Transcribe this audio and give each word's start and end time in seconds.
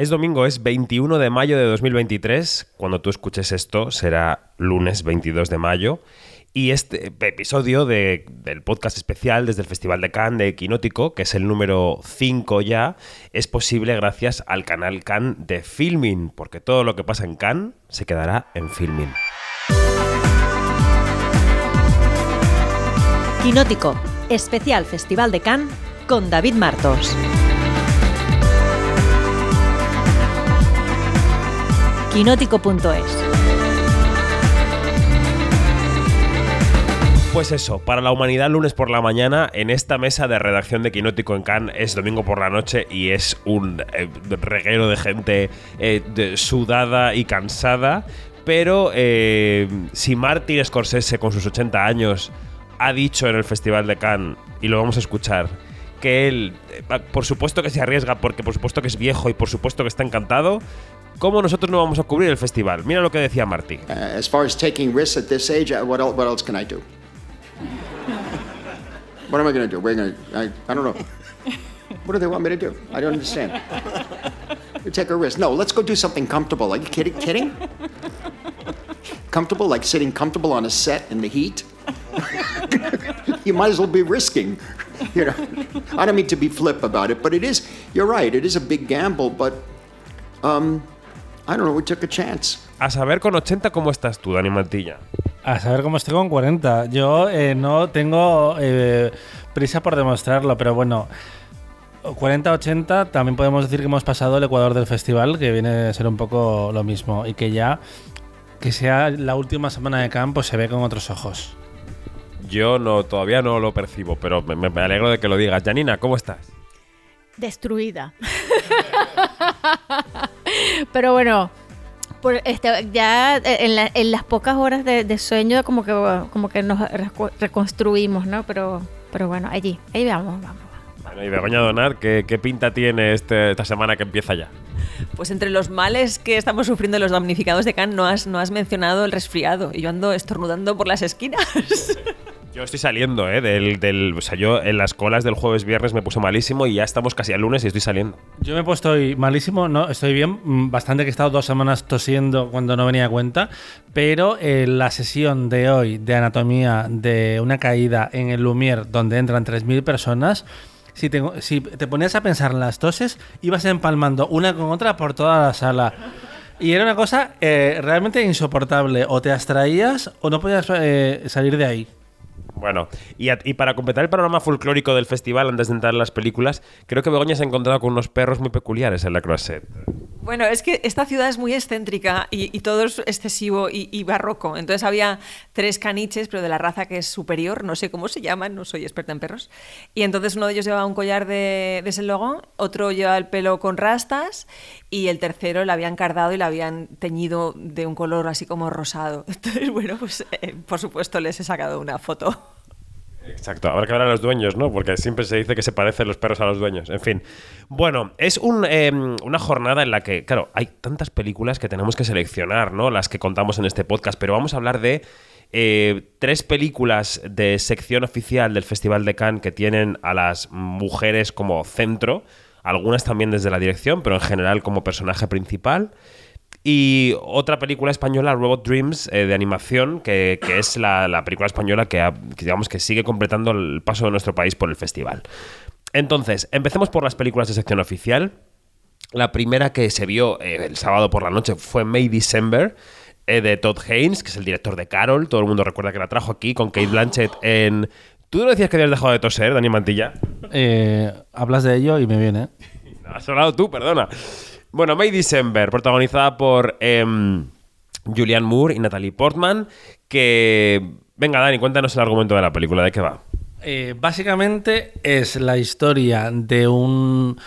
Es 0.00 0.08
domingo, 0.08 0.46
es 0.46 0.62
21 0.62 1.18
de 1.18 1.28
mayo 1.28 1.58
de 1.58 1.64
2023. 1.64 2.72
Cuando 2.78 3.02
tú 3.02 3.10
escuches 3.10 3.52
esto 3.52 3.90
será 3.90 4.54
lunes 4.56 5.02
22 5.02 5.50
de 5.50 5.58
mayo. 5.58 6.00
Y 6.54 6.70
este 6.70 7.12
episodio 7.20 7.84
del 7.84 8.62
podcast 8.64 8.96
especial 8.96 9.44
desde 9.44 9.60
el 9.60 9.68
Festival 9.68 10.00
de 10.00 10.10
Cannes 10.10 10.38
de 10.38 10.48
Equinótico, 10.48 11.12
que 11.12 11.24
es 11.24 11.34
el 11.34 11.46
número 11.46 12.00
5 12.02 12.62
ya, 12.62 12.96
es 13.34 13.46
posible 13.46 13.94
gracias 13.94 14.42
al 14.46 14.64
canal 14.64 15.04
Cannes 15.04 15.36
de 15.46 15.62
Filming, 15.62 16.30
porque 16.30 16.60
todo 16.60 16.82
lo 16.82 16.96
que 16.96 17.04
pasa 17.04 17.26
en 17.26 17.36
Cannes 17.36 17.74
se 17.90 18.06
quedará 18.06 18.46
en 18.54 18.70
Filming. 18.70 19.12
Quinótico, 23.42 24.00
especial 24.30 24.86
Festival 24.86 25.30
de 25.30 25.40
Cannes 25.40 25.74
con 26.06 26.30
David 26.30 26.54
Martos. 26.54 27.14
quinótico.es. 32.12 33.16
Pues 37.32 37.52
eso, 37.52 37.78
para 37.78 38.00
la 38.00 38.10
humanidad 38.10 38.50
lunes 38.50 38.74
por 38.74 38.90
la 38.90 39.00
mañana, 39.00 39.48
en 39.52 39.70
esta 39.70 39.96
mesa 39.98 40.26
de 40.26 40.40
redacción 40.40 40.82
de 40.82 40.90
Quinótico 40.90 41.36
en 41.36 41.42
Cannes 41.42 41.76
es 41.78 41.94
domingo 41.94 42.24
por 42.24 42.40
la 42.40 42.50
noche 42.50 42.88
y 42.90 43.10
es 43.10 43.40
un 43.44 43.84
eh, 43.92 44.08
reguero 44.40 44.88
de 44.88 44.96
gente 44.96 45.50
eh, 45.78 46.32
sudada 46.34 47.14
y 47.14 47.24
cansada. 47.24 48.04
Pero 48.44 48.90
eh, 48.92 49.68
si 49.92 50.16
Martin 50.16 50.64
Scorsese 50.64 51.20
con 51.20 51.30
sus 51.30 51.46
80 51.46 51.86
años 51.86 52.32
ha 52.80 52.92
dicho 52.92 53.28
en 53.28 53.36
el 53.36 53.44
Festival 53.44 53.86
de 53.86 53.96
Cannes, 53.96 54.36
y 54.60 54.66
lo 54.66 54.78
vamos 54.78 54.96
a 54.96 55.00
escuchar, 55.00 55.48
que 56.00 56.26
él, 56.26 56.54
por 57.12 57.24
supuesto 57.24 57.62
que 57.62 57.70
se 57.70 57.80
arriesga, 57.80 58.16
porque 58.16 58.42
por 58.42 58.54
supuesto 58.54 58.82
que 58.82 58.88
es 58.88 58.96
viejo 58.96 59.28
y 59.28 59.34
por 59.34 59.48
supuesto 59.48 59.84
que 59.84 59.88
está 59.88 60.02
encantado, 60.02 60.60
¿Cómo 61.20 61.42
nosotros 61.42 61.70
no 61.70 61.76
vamos 61.76 61.98
a 61.98 62.02
cubrir 62.02 62.30
el 62.30 62.38
festival? 62.38 62.82
Mira 62.86 63.02
lo 63.02 63.10
que 63.10 63.18
decía. 63.18 63.44
Uh, 63.44 63.92
as 63.92 64.26
far 64.26 64.46
as 64.46 64.56
taking 64.56 64.90
risks 64.90 65.18
at 65.18 65.28
this 65.28 65.50
age, 65.50 65.70
uh, 65.70 65.84
what, 65.84 66.00
else, 66.00 66.42
can 66.42 66.56
I 66.56 66.64
do? 66.64 66.80
What 69.28 69.38
am 69.38 69.46
I 69.46 69.52
going 69.52 69.68
to 69.68 69.68
do? 69.68 69.78
We're 69.78 69.94
gonna, 69.94 70.14
I, 70.34 70.50
I 70.66 70.74
don't 70.74 70.82
know. 70.82 70.96
What 72.06 72.14
do 72.14 72.18
they 72.18 72.26
want 72.26 72.42
me 72.42 72.48
to 72.48 72.56
do? 72.56 72.74
I 72.90 73.02
don't 73.02 73.12
understand. 73.12 73.60
You 74.82 74.90
take 74.90 75.10
a 75.10 75.14
risk. 75.14 75.38
No, 75.38 75.52
let's 75.52 75.72
go 75.72 75.82
do 75.82 75.94
something 75.94 76.26
comfortable. 76.26 76.72
Are 76.72 76.78
you 76.78 76.86
kidding? 76.86 77.12
Kidding? 77.18 77.54
Comfortable, 79.30 79.68
like 79.68 79.84
sitting 79.84 80.12
comfortable 80.12 80.54
on 80.54 80.64
a 80.64 80.70
set 80.70 81.04
in 81.10 81.20
the 81.20 81.28
heat? 81.28 81.64
you 83.44 83.52
might 83.52 83.68
as 83.68 83.78
well 83.78 83.86
be 83.86 84.02
risking. 84.02 84.58
You 85.14 85.26
know, 85.26 85.34
I 85.98 86.06
don't 86.06 86.16
mean 86.16 86.28
to 86.28 86.36
be 86.36 86.48
flip 86.48 86.82
about 86.82 87.10
it, 87.10 87.22
but 87.22 87.34
it 87.34 87.44
is. 87.44 87.68
You're 87.92 88.06
right. 88.06 88.34
It 88.34 88.46
is 88.46 88.56
a 88.56 88.60
big 88.60 88.88
gamble, 88.88 89.28
but 89.28 89.52
um, 90.42 90.82
I 91.50 91.56
don't 91.56 91.64
know, 91.64 91.74
we 91.74 91.82
took 91.82 92.04
a 92.04 92.08
chance. 92.08 92.60
A 92.78 92.90
saber 92.90 93.18
con 93.18 93.34
80 93.34 93.70
cómo 93.70 93.90
estás 93.90 94.20
tú, 94.20 94.34
Dani 94.34 94.50
Mantilla. 94.50 94.98
A 95.42 95.58
saber 95.58 95.82
cómo 95.82 95.96
estoy 95.96 96.14
con 96.14 96.28
40. 96.28 96.86
Yo 96.86 97.28
eh, 97.28 97.56
no 97.56 97.90
tengo 97.90 98.54
eh, 98.60 99.10
prisa 99.52 99.82
por 99.82 99.96
demostrarlo, 99.96 100.56
pero 100.56 100.76
bueno, 100.76 101.08
40-80 102.04 103.10
también 103.10 103.34
podemos 103.34 103.64
decir 103.64 103.80
que 103.80 103.86
hemos 103.86 104.04
pasado 104.04 104.38
el 104.38 104.44
Ecuador 104.44 104.74
del 104.74 104.86
festival, 104.86 105.40
que 105.40 105.50
viene 105.50 105.88
a 105.88 105.92
ser 105.92 106.06
un 106.06 106.16
poco 106.16 106.70
lo 106.72 106.84
mismo, 106.84 107.26
y 107.26 107.34
que 107.34 107.50
ya 107.50 107.80
que 108.60 108.70
sea 108.70 109.10
la 109.10 109.34
última 109.34 109.70
semana 109.70 110.02
de 110.02 110.08
campo 110.08 110.44
se 110.44 110.56
ve 110.56 110.68
con 110.68 110.84
otros 110.84 111.10
ojos. 111.10 111.56
Yo 112.48 112.78
no, 112.78 113.02
todavía 113.02 113.42
no 113.42 113.58
lo 113.58 113.74
percibo, 113.74 114.14
pero 114.14 114.40
me, 114.42 114.54
me 114.54 114.82
alegro 114.82 115.10
de 115.10 115.18
que 115.18 115.26
lo 115.26 115.36
digas. 115.36 115.64
Janina, 115.64 115.98
¿cómo 115.98 116.14
estás? 116.14 116.52
Destruida. 117.36 118.14
Pero 120.92 121.12
bueno, 121.12 121.50
por 122.20 122.40
este, 122.44 122.88
ya 122.92 123.36
en, 123.36 124.10
las 124.10 124.24
pocas 124.24 124.56
horas 124.56 124.84
de, 124.84 125.18
sueño 125.18 125.62
como 125.64 125.84
que, 125.84 125.92
como 126.30 126.48
que 126.48 126.62
nos 126.62 126.78
reconstruimos, 127.38 128.26
¿no? 128.26 128.42
Pero, 128.44 128.82
pero 129.12 129.28
bueno, 129.28 129.48
allí, 129.50 129.78
ahí 129.94 130.04
vamos, 130.04 130.40
vamos. 130.42 130.62
Bueno, 131.02 131.24
y 131.24 131.28
Begoña 131.28 131.58
Donar, 131.58 131.98
¿qué, 131.98 132.40
pinta 132.40 132.72
tiene 132.72 133.14
este, 133.14 133.52
esta 133.52 133.64
semana 133.64 133.96
que 133.96 134.02
empieza 134.02 134.34
ya? 134.34 134.48
Pues 135.16 135.30
entre 135.30 135.50
los 135.50 135.70
males 135.70 136.18
que 136.18 136.36
estamos 136.36 136.66
sufriendo 136.66 136.98
los 136.98 137.10
damnificados 137.10 137.64
de 137.64 137.72
Cannes 137.74 137.96
no 137.96 138.06
has, 138.06 138.26
no 138.26 138.38
has 138.38 138.50
mencionado 138.50 139.04
el 139.04 139.12
resfriado 139.12 139.70
y 139.72 139.80
yo 139.80 139.88
ando 139.88 140.12
estornudando 140.12 140.76
por 140.76 140.86
las 140.86 141.02
esquinas. 141.02 141.46
Yo 142.52 142.64
estoy 142.64 142.80
saliendo, 142.80 143.30
¿eh? 143.30 143.40
Del, 143.40 143.78
del, 143.78 144.12
o 144.16 144.20
sea, 144.20 144.36
yo 144.36 144.60
en 144.60 144.76
las 144.76 144.92
colas 144.92 145.22
del 145.22 145.34
jueves 145.34 145.64
viernes 145.64 145.94
me 145.94 146.02
puse 146.02 146.18
malísimo 146.18 146.66
y 146.66 146.74
ya 146.74 146.82
estamos 146.82 147.14
casi 147.14 147.32
al 147.32 147.42
lunes 147.42 147.62
y 147.62 147.68
estoy 147.68 147.80
saliendo. 147.80 148.18
Yo 148.40 148.54
me 148.54 148.60
he 148.60 148.64
puesto 148.64 148.94
malísimo, 149.16 149.68
no, 149.68 149.88
estoy 149.88 150.12
bien. 150.12 150.40
Mm, 150.42 150.70
bastante 150.70 151.04
que 151.04 151.08
he 151.08 151.10
estado 151.10 151.30
dos 151.30 151.46
semanas 151.46 151.86
tosiendo 151.86 152.50
cuando 152.50 152.76
no 152.76 152.86
venía 152.86 153.06
a 153.06 153.08
cuenta. 153.08 153.50
Pero 153.92 154.36
eh, 154.40 154.66
la 154.66 154.90
sesión 154.90 155.48
de 155.48 155.70
hoy 155.70 155.98
de 155.98 156.16
anatomía 156.16 156.86
de 156.88 157.38
una 157.40 157.58
caída 157.58 158.10
en 158.12 158.30
el 158.30 158.42
Lumière, 158.42 158.84
donde 158.84 159.18
entran 159.18 159.44
3.000 159.44 159.84
personas, 159.84 160.44
si 160.92 161.08
te, 161.08 161.22
si 161.40 161.60
te 161.60 161.86
ponías 161.86 162.16
a 162.16 162.20
pensar 162.20 162.50
en 162.50 162.58
las 162.58 162.80
toses, 162.80 163.20
ibas 163.42 163.64
empalmando 163.64 164.26
una 164.26 164.54
con 164.54 164.70
otra 164.70 164.96
por 164.96 165.14
toda 165.14 165.40
la 165.46 165.54
sala. 165.54 165.94
Y 166.58 166.72
era 166.72 166.82
una 166.82 166.96
cosa 166.96 167.36
eh, 167.40 167.78
realmente 167.80 168.20
insoportable. 168.22 169.06
O 169.08 169.22
te 169.22 169.30
abstraías 169.30 170.10
o 170.20 170.30
no 170.30 170.40
podías 170.40 170.66
eh, 170.70 171.22
salir 171.26 171.56
de 171.56 171.64
ahí. 171.64 171.88
Bueno, 172.60 172.88
y, 173.18 173.54
para 173.54 173.74
completar 173.74 174.04
el 174.04 174.10
panorama 174.10 174.40
folclórico 174.40 174.94
del 174.94 175.06
festival, 175.06 175.48
antes 175.48 175.68
de 175.68 175.74
entrar 175.74 175.94
en 175.94 175.98
las 175.98 176.10
películas, 176.10 176.62
creo 176.86 177.02
que 177.02 177.10
Begoña 177.10 177.34
se 177.34 177.42
ha 177.42 177.46
encontrado 177.46 177.80
con 177.80 177.92
unos 177.92 178.08
perros 178.08 178.38
muy 178.40 178.50
peculiares 178.50 179.04
en 179.04 179.14
la 179.14 179.20
Croisette. 179.20 179.64
Bueno, 180.22 180.44
es 180.44 180.62
que 180.62 180.82
esta 180.84 181.06
ciudad 181.06 181.30
es 181.30 181.38
muy 181.38 181.54
excéntrica 181.54 182.28
y, 182.30 182.60
todo 182.60 182.84
es 182.84 182.98
excesivo 183.00 183.68
y, 183.70 184.04
barroco. 184.04 184.56
Entonces 184.58 184.82
había 184.82 185.18
tres 185.54 185.78
caniches, 185.78 186.28
pero 186.28 186.42
de 186.42 186.48
la 186.50 186.58
raza 186.58 186.84
que 186.86 186.98
es 186.98 187.06
superior, 187.06 187.64
no 187.64 187.74
sé 187.74 187.90
cómo 187.90 188.06
se 188.08 188.20
llaman, 188.20 188.54
no 188.54 188.66
soy 188.66 188.82
experta 188.82 189.12
en 189.12 189.20
perros. 189.20 189.50
Y 189.94 190.02
entonces 190.02 190.36
uno 190.36 190.46
de 190.46 190.52
ellos 190.52 190.66
llevaba 190.66 190.84
un 190.84 190.94
collar 190.94 191.26
de, 191.26 191.82
ese 191.86 192.02
logo, 192.02 192.42
otro 192.56 192.92
llevaba 192.92 193.16
el 193.16 193.28
pelo 193.28 193.58
con 193.60 193.78
rastas 193.78 194.46
y 194.90 195.08
el 195.08 195.18
tercero 195.18 195.64
le 195.64 195.72
habían 195.72 195.96
cardado 195.96 196.32
y 196.32 196.36
le 196.36 196.44
habían 196.44 196.88
teñido 196.98 197.54
de 197.56 197.86
un 197.86 197.94
color 197.94 198.28
así 198.28 198.44
como 198.44 198.68
rosado. 198.68 199.24
Entonces, 199.28 199.70
bueno, 199.70 199.96
pues 199.98 200.26
eh, 200.32 200.54
por 200.66 200.78
supuesto 200.78 201.18
les 201.20 201.40
he 201.40 201.44
sacado 201.44 201.80
una 201.80 201.98
foto. 201.98 202.59
Exacto, 203.32 203.68
habrá 203.68 203.86
que 203.86 203.92
ver 203.92 204.02
a 204.02 204.08
los 204.08 204.20
dueños, 204.20 204.56
¿no? 204.56 204.72
Porque 204.72 204.96
siempre 204.96 205.24
se 205.24 205.36
dice 205.36 205.54
que 205.54 205.62
se 205.62 205.72
parecen 205.72 206.08
los 206.08 206.16
perros 206.16 206.40
a 206.40 206.46
los 206.46 206.58
dueños. 206.58 206.90
En 206.90 207.00
fin. 207.00 207.22
Bueno, 207.68 208.12
es 208.18 208.40
em, 208.68 209.16
una 209.24 209.38
jornada 209.38 209.82
en 209.82 209.90
la 209.90 210.02
que, 210.02 210.24
claro, 210.24 210.50
hay 210.54 210.66
tantas 210.80 211.10
películas 211.10 211.58
que 211.58 211.68
tenemos 211.68 211.96
que 211.96 212.04
seleccionar, 212.04 212.72
¿no? 212.72 212.90
Las 212.90 213.08
que 213.08 213.18
contamos 213.18 213.58
en 213.58 213.64
este 213.64 213.84
podcast, 213.84 214.18
pero 214.18 214.32
vamos 214.32 214.54
a 214.54 214.58
hablar 214.58 214.80
de 214.80 215.02
eh, 215.52 216.12
tres 216.18 216.42
películas 216.42 217.20
de 217.28 217.58
sección 217.58 218.04
oficial 218.04 218.54
del 218.54 218.62
Festival 218.62 219.04
de 219.04 219.14
Cannes 219.14 219.40
que 219.40 219.50
tienen 219.50 219.98
a 220.02 220.14
las 220.14 220.50
mujeres 220.50 221.32
como 221.32 221.64
centro, 221.64 222.24
algunas 222.62 223.04
también 223.04 223.30
desde 223.30 223.50
la 223.50 223.58
dirección, 223.58 224.02
pero 224.02 224.16
en 224.16 224.20
general 224.20 224.62
como 224.62 224.84
personaje 224.84 225.26
principal. 225.26 225.90
Y 226.62 227.14
otra 227.22 227.58
película 227.58 227.90
española, 227.90 228.34
Robot 228.34 228.66
Dreams, 228.66 229.08
eh, 229.12 229.24
de 229.24 229.34
animación, 229.34 230.00
que, 230.00 230.38
es 230.58 230.76
la, 230.76 231.22
película 231.24 231.46
española 231.46 231.86
que, 231.86 232.12
digamos, 232.36 232.68
que 232.68 232.78
sigue 232.78 233.02
completando 233.02 233.52
el 233.52 233.82
paso 233.82 234.04
de 234.04 234.10
nuestro 234.10 234.34
país 234.34 234.54
por 234.54 234.68
el 234.68 234.76
festival. 234.76 235.22
Entonces, 235.94 236.48
empecemos 236.52 236.90
por 236.90 237.02
las 237.02 237.14
películas 237.14 237.48
de 237.48 237.54
sección 237.54 237.80
oficial. 237.80 238.32
La 239.12 239.32
primera 239.32 239.72
que 239.72 239.88
se 239.90 240.04
vio 240.04 240.40
eh, 240.40 240.66
el 240.66 240.76
sábado 240.76 241.08
por 241.08 241.22
la 241.22 241.30
noche 241.30 241.56
fue 241.56 241.84
May 241.84 242.08
December, 242.08 242.76
eh, 243.26 243.40
de 243.40 243.56
Todd 243.56 243.78
Haynes, 243.88 244.22
que 244.22 244.28
es 244.28 244.36
el 244.36 244.44
director 244.44 244.76
de 244.76 244.86
Carol. 244.86 245.30
Todo 245.30 245.40
el 245.40 245.46
mundo 245.46 245.64
recuerda 245.64 245.92
que 245.92 245.98
la 245.98 246.08
trajo 246.08 246.30
aquí 246.32 246.52
con 246.52 246.70
Kate 246.70 246.88
Blanchett 246.88 247.32
en... 247.42 247.88
¿Tú 248.28 248.44
no 248.44 248.50
decías 248.50 248.68
que 248.68 248.76
habías 248.76 248.90
dejado 248.90 249.10
de 249.10 249.18
toser, 249.18 249.54
Dani 249.54 249.68
Mantilla? 249.68 250.12
hablas 251.32 251.64
de 251.64 251.74
ello 251.74 251.98
y 251.98 252.06
me 252.06 252.18
viene. 252.18 252.48
Has 253.04 253.28
hablado 253.28 253.54
tú, 253.54 253.68
perdona. 253.68 254.08
Bueno, 254.72 254.94
May 254.96 255.10
December, 255.10 255.68
protagonizada 255.70 256.36
por 256.36 256.76
em, 256.80 257.46
Julianne 258.04 258.46
Moore 258.46 258.74
y 258.74 258.78
Natalie 258.78 259.12
Portman, 259.12 259.68
que... 260.08 260.94
Venga, 261.16 261.40
Dani, 261.40 261.58
cuéntanos 261.58 261.94
el 261.96 262.02
argumento 262.02 262.34
de 262.34 262.42
la 262.42 262.52
película, 262.52 262.82
¿de 262.82 262.92
qué 262.92 263.00
va? 263.00 263.22
Eh, 263.62 263.94
básicamente 263.98 264.92
es 265.02 265.36
la 265.36 265.58
historia 265.58 266.30
de 266.32 266.66
un 266.66 267.38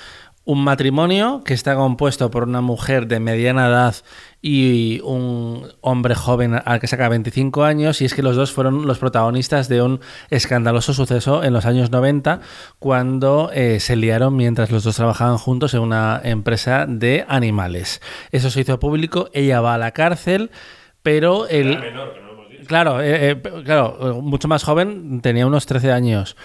un 0.45 0.63
matrimonio 0.63 1.41
que 1.45 1.53
está 1.53 1.75
compuesto 1.75 2.29
por 2.29 2.43
una 2.43 2.59
mujer 2.59 3.07
de 3.07 3.19
mediana 3.19 3.67
edad 3.67 3.95
y 4.41 4.99
un 5.03 5.69
hombre 5.79 6.15
joven 6.15 6.59
al 6.65 6.81
que 6.81 6.87
saca 6.87 7.07
25 7.07 7.63
años 7.63 8.01
y 8.01 8.05
es 8.05 8.13
que 8.13 8.21
los 8.21 8.35
dos 8.35 8.51
fueron 8.51 8.85
los 8.85 8.99
protagonistas 8.99 9.69
de 9.69 9.81
un 9.81 10.01
escandaloso 10.29 10.93
suceso 10.93 11.45
en 11.45 11.53
los 11.53 11.65
años 11.65 11.91
90 11.91 12.41
cuando 12.77 13.51
eh, 13.53 13.79
se 13.79 13.95
liaron 13.95 14.35
mientras 14.35 14.69
los 14.69 14.83
dos 14.83 14.97
trabajaban 14.97 15.37
juntos 15.37 15.73
en 15.73 15.79
una 15.79 16.19
empresa 16.23 16.85
de 16.87 17.23
animales. 17.29 18.01
Eso 18.31 18.49
se 18.49 18.61
hizo 18.61 18.79
público, 18.81 19.29
ella 19.31 19.61
va 19.61 19.75
a 19.75 19.77
la 19.77 19.91
cárcel, 19.91 20.51
pero 21.01 21.47
el... 21.47 21.79
Claro, 22.67 23.01
eh, 23.01 23.31
eh, 23.31 23.41
claro, 23.65 24.21
mucho 24.21 24.47
más 24.47 24.63
joven, 24.63 25.19
tenía 25.21 25.45
unos 25.45 25.65
13 25.65 25.91
años. 25.91 26.37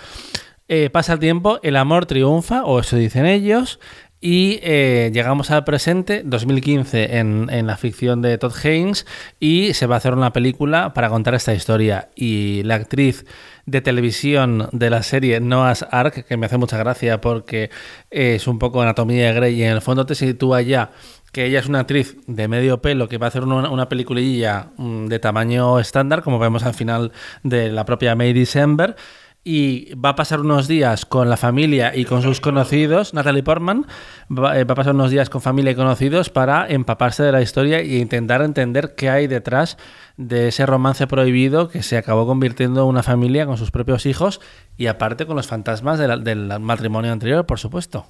Eh, 0.69 0.91
pasa 0.91 1.15
el 1.15 1.19
tiempo, 1.19 1.59
el 1.62 1.76
amor 1.76 2.05
triunfa, 2.05 2.65
o 2.65 2.81
eso 2.81 2.97
dicen 2.97 3.25
ellos. 3.25 3.81
Y 4.20 4.59
eh, 4.62 5.11
llegamos 5.15 5.50
al 5.50 5.65
presente, 5.65 6.23
2015, 6.25 7.19
en, 7.19 7.49
en, 7.50 7.67
la 7.69 7.76
ficción 7.76 8.20
de 8.20 8.37
Todd 8.37 8.53
Haynes, 8.65 9.06
y 9.38 9.75
se 9.75 9.87
va 9.87 9.94
a 9.94 9.99
hacer 9.99 10.12
una 10.12 10.32
película 10.32 10.93
para 10.93 11.09
contar 11.09 11.35
esta 11.35 11.55
historia. 11.55 12.11
Y 12.17 12.62
la 12.65 12.75
actriz 12.75 13.25
de 13.65 13.81
televisión 13.81 14.69
de 14.73 14.91
la 14.91 15.03
serie 15.05 15.41
Noah's 15.41 15.87
Ark, 15.91 16.26
que 16.26 16.37
me 16.37 16.47
hace 16.47 16.59
mucha 16.59 16.76
gracia 16.76 17.21
porque 17.21 17.71
es 18.11 18.47
un 18.49 18.59
poco 18.59 18.82
anatomía 18.82 19.29
de 19.29 19.35
Grey, 19.35 19.55
y 19.55 19.62
en 19.62 19.73
el 19.73 19.81
fondo 19.81 20.05
te 20.05 20.14
sitúa 20.17 20.62
ya 20.62 20.91
que 21.32 21.44
ella 21.44 21.61
es 21.61 21.67
una 21.67 21.81
actriz 21.81 22.17
de 22.26 22.49
medio 22.49 22.82
pelo 22.82 23.09
que 23.09 23.19
va 23.19 23.26
a 23.26 23.29
hacer 23.29 23.44
una, 23.44 23.71
una 23.71 23.88
peliculilla 23.88 24.69
mm, 24.76 25.06
de 25.06 25.19
tamaño 25.19 25.79
estándar, 25.79 26.23
como 26.23 26.38
vemos 26.38 26.64
al 26.64 26.75
final 26.75 27.12
de 27.43 27.71
la 27.71 27.85
propia 27.85 28.14
May 28.17 28.32
December 28.32 28.97
y 29.50 29.95
va 29.95 30.11
a 30.11 30.15
pasar 30.15 30.41
unos 30.41 30.69
días 30.69 31.06
con 31.06 31.31
la 31.31 31.39
familia 31.39 31.97
y 31.97 32.05
con 32.05 32.21
sus 32.21 32.39
conocidos, 32.39 33.15
Natalie 33.15 33.43
Portman, 33.43 33.87
va, 34.31 34.59
eh, 34.59 34.65
va, 34.65 34.73
a 34.73 34.75
pasar 34.75 34.95
unos 34.95 35.11
días 35.11 35.31
con 35.31 35.41
familia 35.41 35.73
y 35.73 35.75
conocidos 35.75 36.29
para 36.29 36.69
empaparse 36.69 37.23
de 37.23 37.33
la 37.33 37.41
historia 37.41 37.79
e 37.79 37.97
intentar 37.97 38.43
entender 38.43 38.95
qué 38.95 39.09
hay 39.09 39.27
detrás 39.27 39.79
de 40.19 40.49
ese 40.49 40.67
romance 40.67 41.06
prohibido 41.06 41.71
que 41.71 41.83
se 41.83 41.97
acabó 41.97 42.27
convirtiendo 42.27 42.83
en 42.83 42.89
una 42.89 43.03
familia 43.03 43.47
con 43.47 43.56
sus 43.56 43.71
propios 43.71 44.05
hijos 44.05 44.43
y 44.77 44.87
aparte 44.87 45.25
con 45.25 45.35
los 45.35 45.47
fantasmas 45.47 45.99
de 45.99 46.09
la, 46.09 46.19
del 46.19 46.61
matrimonio 46.61 47.11
anterior, 47.11 47.47
por 47.47 47.59
supuesto. 47.59 48.05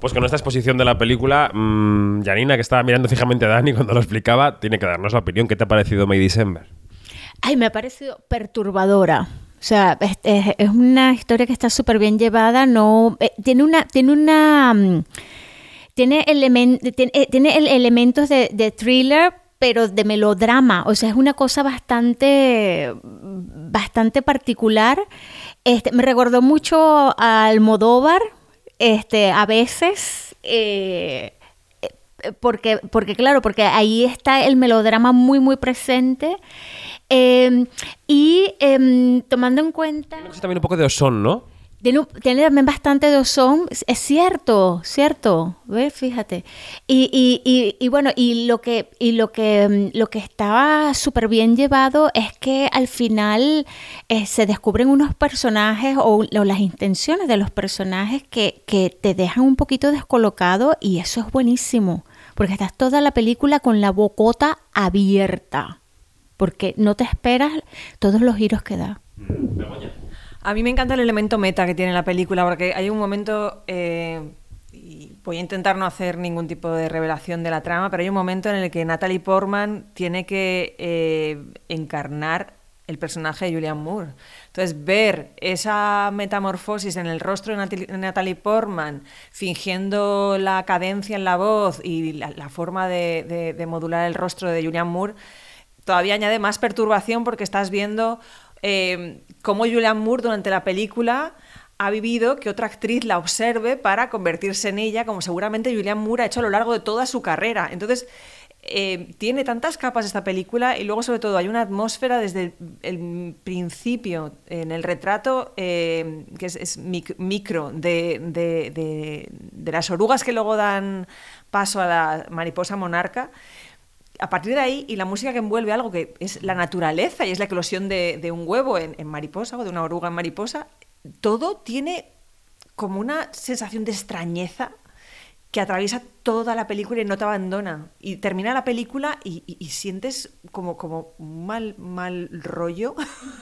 Pues 0.00 0.12
con 0.12 0.24
esta 0.24 0.36
exposición 0.36 0.78
de 0.78 0.84
la 0.84 0.98
película, 0.98 1.52
mmm, 1.54 2.22
Janina, 2.24 2.56
que 2.56 2.62
estaba 2.62 2.82
mirando 2.82 3.08
fijamente 3.08 3.44
a 3.44 3.50
Dani 3.50 3.72
cuando 3.72 3.94
lo 3.94 4.00
explicaba, 4.00 4.58
tiene 4.58 4.80
que 4.80 4.86
darnos 4.86 5.12
la 5.12 5.20
opinión. 5.20 5.46
¿Qué 5.46 5.54
te 5.54 5.62
ha 5.62 5.68
parecido 5.68 6.08
May 6.08 6.18
December? 6.18 6.66
Ay, 7.40 7.56
me 7.56 7.66
ha 7.66 7.70
parecido 7.70 8.24
perturbadora. 8.28 9.28
O 9.60 9.62
sea, 9.62 9.98
es, 10.00 10.18
es, 10.22 10.54
es 10.56 10.68
una 10.70 11.12
historia 11.12 11.46
que 11.46 11.52
está 11.52 11.68
súper 11.68 11.98
bien 11.98 12.18
llevada, 12.18 12.64
no 12.66 13.16
eh, 13.18 13.32
tiene 13.42 13.64
una 13.64 13.86
tiene 13.86 14.12
una 14.12 14.72
um, 14.72 15.02
tiene, 15.94 16.24
element, 16.28 16.80
tiene, 16.94 17.10
eh, 17.12 17.26
tiene 17.28 17.58
el, 17.58 17.66
elementos 17.66 18.28
de, 18.28 18.50
de, 18.52 18.70
thriller, 18.70 19.34
pero 19.58 19.88
de 19.88 20.04
melodrama, 20.04 20.84
o 20.86 20.94
sea, 20.94 21.08
es 21.08 21.16
una 21.16 21.34
cosa 21.34 21.64
bastante 21.64 22.94
bastante 23.02 24.22
particular. 24.22 25.00
Este, 25.64 25.90
me 25.90 26.04
recordó 26.04 26.40
mucho 26.40 26.78
a 27.18 27.46
Almodóvar, 27.46 28.22
este, 28.78 29.32
a 29.32 29.44
veces 29.44 30.36
eh, 30.44 31.32
porque 32.40 32.78
porque 32.90 33.14
claro, 33.14 33.42
porque 33.42 33.62
ahí 33.62 34.04
está 34.04 34.44
el 34.44 34.56
melodrama 34.56 35.12
muy 35.12 35.40
muy 35.40 35.56
presente. 35.56 36.36
Eh, 37.10 37.66
y 38.06 38.54
eh, 38.60 39.22
tomando 39.28 39.60
en 39.62 39.72
cuenta... 39.72 40.18
Que 40.22 40.40
también 40.40 40.58
un 40.58 40.62
poco 40.62 40.76
de 40.76 40.84
Oson, 40.84 41.22
¿no? 41.22 41.44
Tiene, 41.80 42.00
tiene, 42.22 42.42
también 42.42 42.66
bastante 42.66 43.08
de 43.08 43.18
Oson, 43.18 43.68
es 43.70 43.98
cierto, 44.00 44.80
cierto, 44.82 45.54
¿ves? 45.64 45.94
Fíjate. 45.94 46.44
Y, 46.88 47.08
y, 47.12 47.40
y, 47.44 47.76
y, 47.78 47.88
bueno, 47.88 48.10
y 48.16 48.46
lo 48.46 48.60
que, 48.60 48.90
y 48.98 49.12
lo 49.12 49.30
que, 49.30 49.92
lo 49.94 50.08
que 50.08 50.18
estaba 50.18 50.92
súper 50.94 51.28
bien 51.28 51.54
llevado 51.54 52.10
es 52.14 52.36
que 52.38 52.68
al 52.72 52.88
final 52.88 53.64
eh, 54.08 54.26
se 54.26 54.44
descubren 54.44 54.88
unos 54.88 55.14
personajes 55.14 55.96
o, 55.96 56.24
o, 56.24 56.44
las 56.44 56.58
intenciones 56.58 57.28
de 57.28 57.36
los 57.36 57.52
personajes 57.52 58.24
que, 58.28 58.64
que 58.66 58.90
te 58.90 59.14
dejan 59.14 59.44
un 59.44 59.54
poquito 59.54 59.92
descolocado 59.92 60.76
y 60.80 60.98
eso 60.98 61.20
es 61.20 61.30
buenísimo, 61.30 62.04
porque 62.34 62.54
estás 62.54 62.76
toda 62.76 63.00
la 63.00 63.12
película 63.12 63.60
con 63.60 63.80
la 63.80 63.92
bocota 63.92 64.58
abierta 64.72 65.77
porque 66.38 66.72
no 66.78 66.94
te 66.94 67.04
esperas 67.04 67.52
todos 67.98 68.22
los 68.22 68.36
giros 68.36 68.62
que 68.62 68.78
da. 68.78 69.02
A 70.40 70.54
mí 70.54 70.62
me 70.62 70.70
encanta 70.70 70.94
el 70.94 71.00
elemento 71.00 71.36
meta 71.36 71.66
que 71.66 71.74
tiene 71.74 71.92
la 71.92 72.04
película, 72.04 72.44
porque 72.44 72.72
hay 72.74 72.88
un 72.88 72.96
momento, 72.96 73.64
eh, 73.66 74.30
y 74.72 75.18
voy 75.24 75.36
a 75.36 75.40
intentar 75.40 75.76
no 75.76 75.84
hacer 75.84 76.16
ningún 76.16 76.46
tipo 76.46 76.70
de 76.70 76.88
revelación 76.88 77.42
de 77.42 77.50
la 77.50 77.62
trama, 77.62 77.90
pero 77.90 78.02
hay 78.02 78.08
un 78.08 78.14
momento 78.14 78.48
en 78.48 78.56
el 78.56 78.70
que 78.70 78.84
Natalie 78.84 79.20
Portman 79.20 79.90
tiene 79.92 80.24
que 80.24 80.76
eh, 80.78 81.44
encarnar 81.68 82.54
el 82.86 82.98
personaje 82.98 83.44
de 83.44 83.52
Julianne 83.52 83.82
Moore. 83.82 84.12
Entonces, 84.46 84.84
ver 84.84 85.32
esa 85.36 86.10
metamorfosis 86.12 86.96
en 86.96 87.06
el 87.06 87.20
rostro 87.20 87.54
de 87.54 87.98
Natalie 87.98 88.34
Portman, 88.34 89.02
fingiendo 89.30 90.38
la 90.38 90.64
cadencia 90.64 91.14
en 91.16 91.24
la 91.24 91.36
voz 91.36 91.80
y 91.84 92.14
la, 92.14 92.48
forma 92.48 92.88
de, 92.88 93.54
de, 93.54 93.66
modular 93.66 94.06
el 94.06 94.14
rostro 94.14 94.50
de 94.50 94.64
Julianne 94.64 94.90
Moore, 94.90 95.14
todavía 95.88 96.12
añade 96.12 96.38
más 96.38 96.58
perturbación 96.58 97.24
porque 97.24 97.44
estás 97.44 97.70
viendo 97.70 98.20
eh, 98.60 99.22
cómo 99.40 99.64
Julianne 99.64 99.98
Moore 100.00 100.22
durante 100.22 100.50
la 100.50 100.62
película 100.62 101.32
ha 101.78 101.88
vivido 101.88 102.36
que 102.36 102.50
otra 102.50 102.66
actriz 102.66 103.04
la 103.04 103.16
observe 103.16 103.78
para 103.78 104.10
convertirse 104.10 104.68
en 104.68 104.80
ella, 104.80 105.06
como 105.06 105.22
seguramente 105.22 105.74
Julianne 105.74 106.02
Moore 106.02 106.24
ha 106.24 106.26
hecho 106.26 106.40
a 106.40 106.42
lo 106.42 106.50
largo 106.50 106.74
de 106.74 106.80
toda 106.80 107.06
su 107.06 107.22
carrera. 107.22 107.70
Entonces, 107.72 108.06
eh, 108.60 109.14
tiene 109.16 109.44
tantas 109.44 109.78
capas 109.78 110.04
esta 110.04 110.24
película 110.24 110.76
y 110.76 110.84
luego 110.84 111.02
sobre 111.02 111.20
todo 111.20 111.38
hay 111.38 111.48
una 111.48 111.62
atmósfera 111.62 112.18
desde 112.18 112.42
el, 112.42 112.54
el 112.82 113.34
principio 113.42 114.34
en 114.46 114.72
el 114.72 114.82
retrato 114.82 115.54
eh, 115.56 116.26
que 116.38 116.44
es, 116.46 116.56
es 116.56 116.76
mic 116.76 117.16
micro 117.18 117.70
de, 117.72 118.20
de, 118.20 118.70
de, 118.74 119.28
de 119.30 119.72
las 119.72 119.90
orugas 119.90 120.22
que 120.22 120.34
luego 120.34 120.56
dan 120.56 121.06
paso 121.50 121.80
a 121.80 121.86
la 121.86 122.26
mariposa 122.28 122.76
monarca 122.76 123.30
a 124.18 124.30
partir 124.30 124.54
de 124.54 124.60
ahí, 124.60 124.84
y 124.88 124.96
la 124.96 125.04
música 125.04 125.32
que 125.32 125.38
envuelve 125.38 125.72
algo 125.72 125.90
que 125.90 126.14
es 126.18 126.42
la 126.42 126.54
naturaleza 126.54 127.26
y 127.26 127.30
es 127.30 127.38
la 127.38 127.44
eclosión 127.44 127.88
de, 127.88 128.30
un 128.32 128.44
huevo 128.46 128.78
en, 128.78 129.06
mariposa 129.06 129.56
o 129.56 129.64
de 129.64 129.70
una 129.70 129.82
oruga 129.82 130.08
en 130.08 130.14
mariposa, 130.14 130.68
todo 131.20 131.56
tiene 131.56 132.12
como 132.74 133.00
una 133.00 133.32
sensación 133.32 133.84
de 133.84 133.92
extrañeza 133.92 134.72
que 135.50 135.60
atraviesa 135.62 136.02
toda 136.22 136.54
la 136.54 136.66
película 136.66 137.00
y 137.00 137.04
no 137.06 137.16
te 137.16 137.24
abandona. 137.24 137.90
Y 137.98 138.16
termina 138.16 138.52
la 138.52 138.64
película 138.64 139.18
y, 139.24 139.42
sientes 139.70 140.30
como, 140.52 140.76
como 140.76 141.14
mal, 141.18 141.74
mal 141.78 142.28
rollo. 142.42 142.94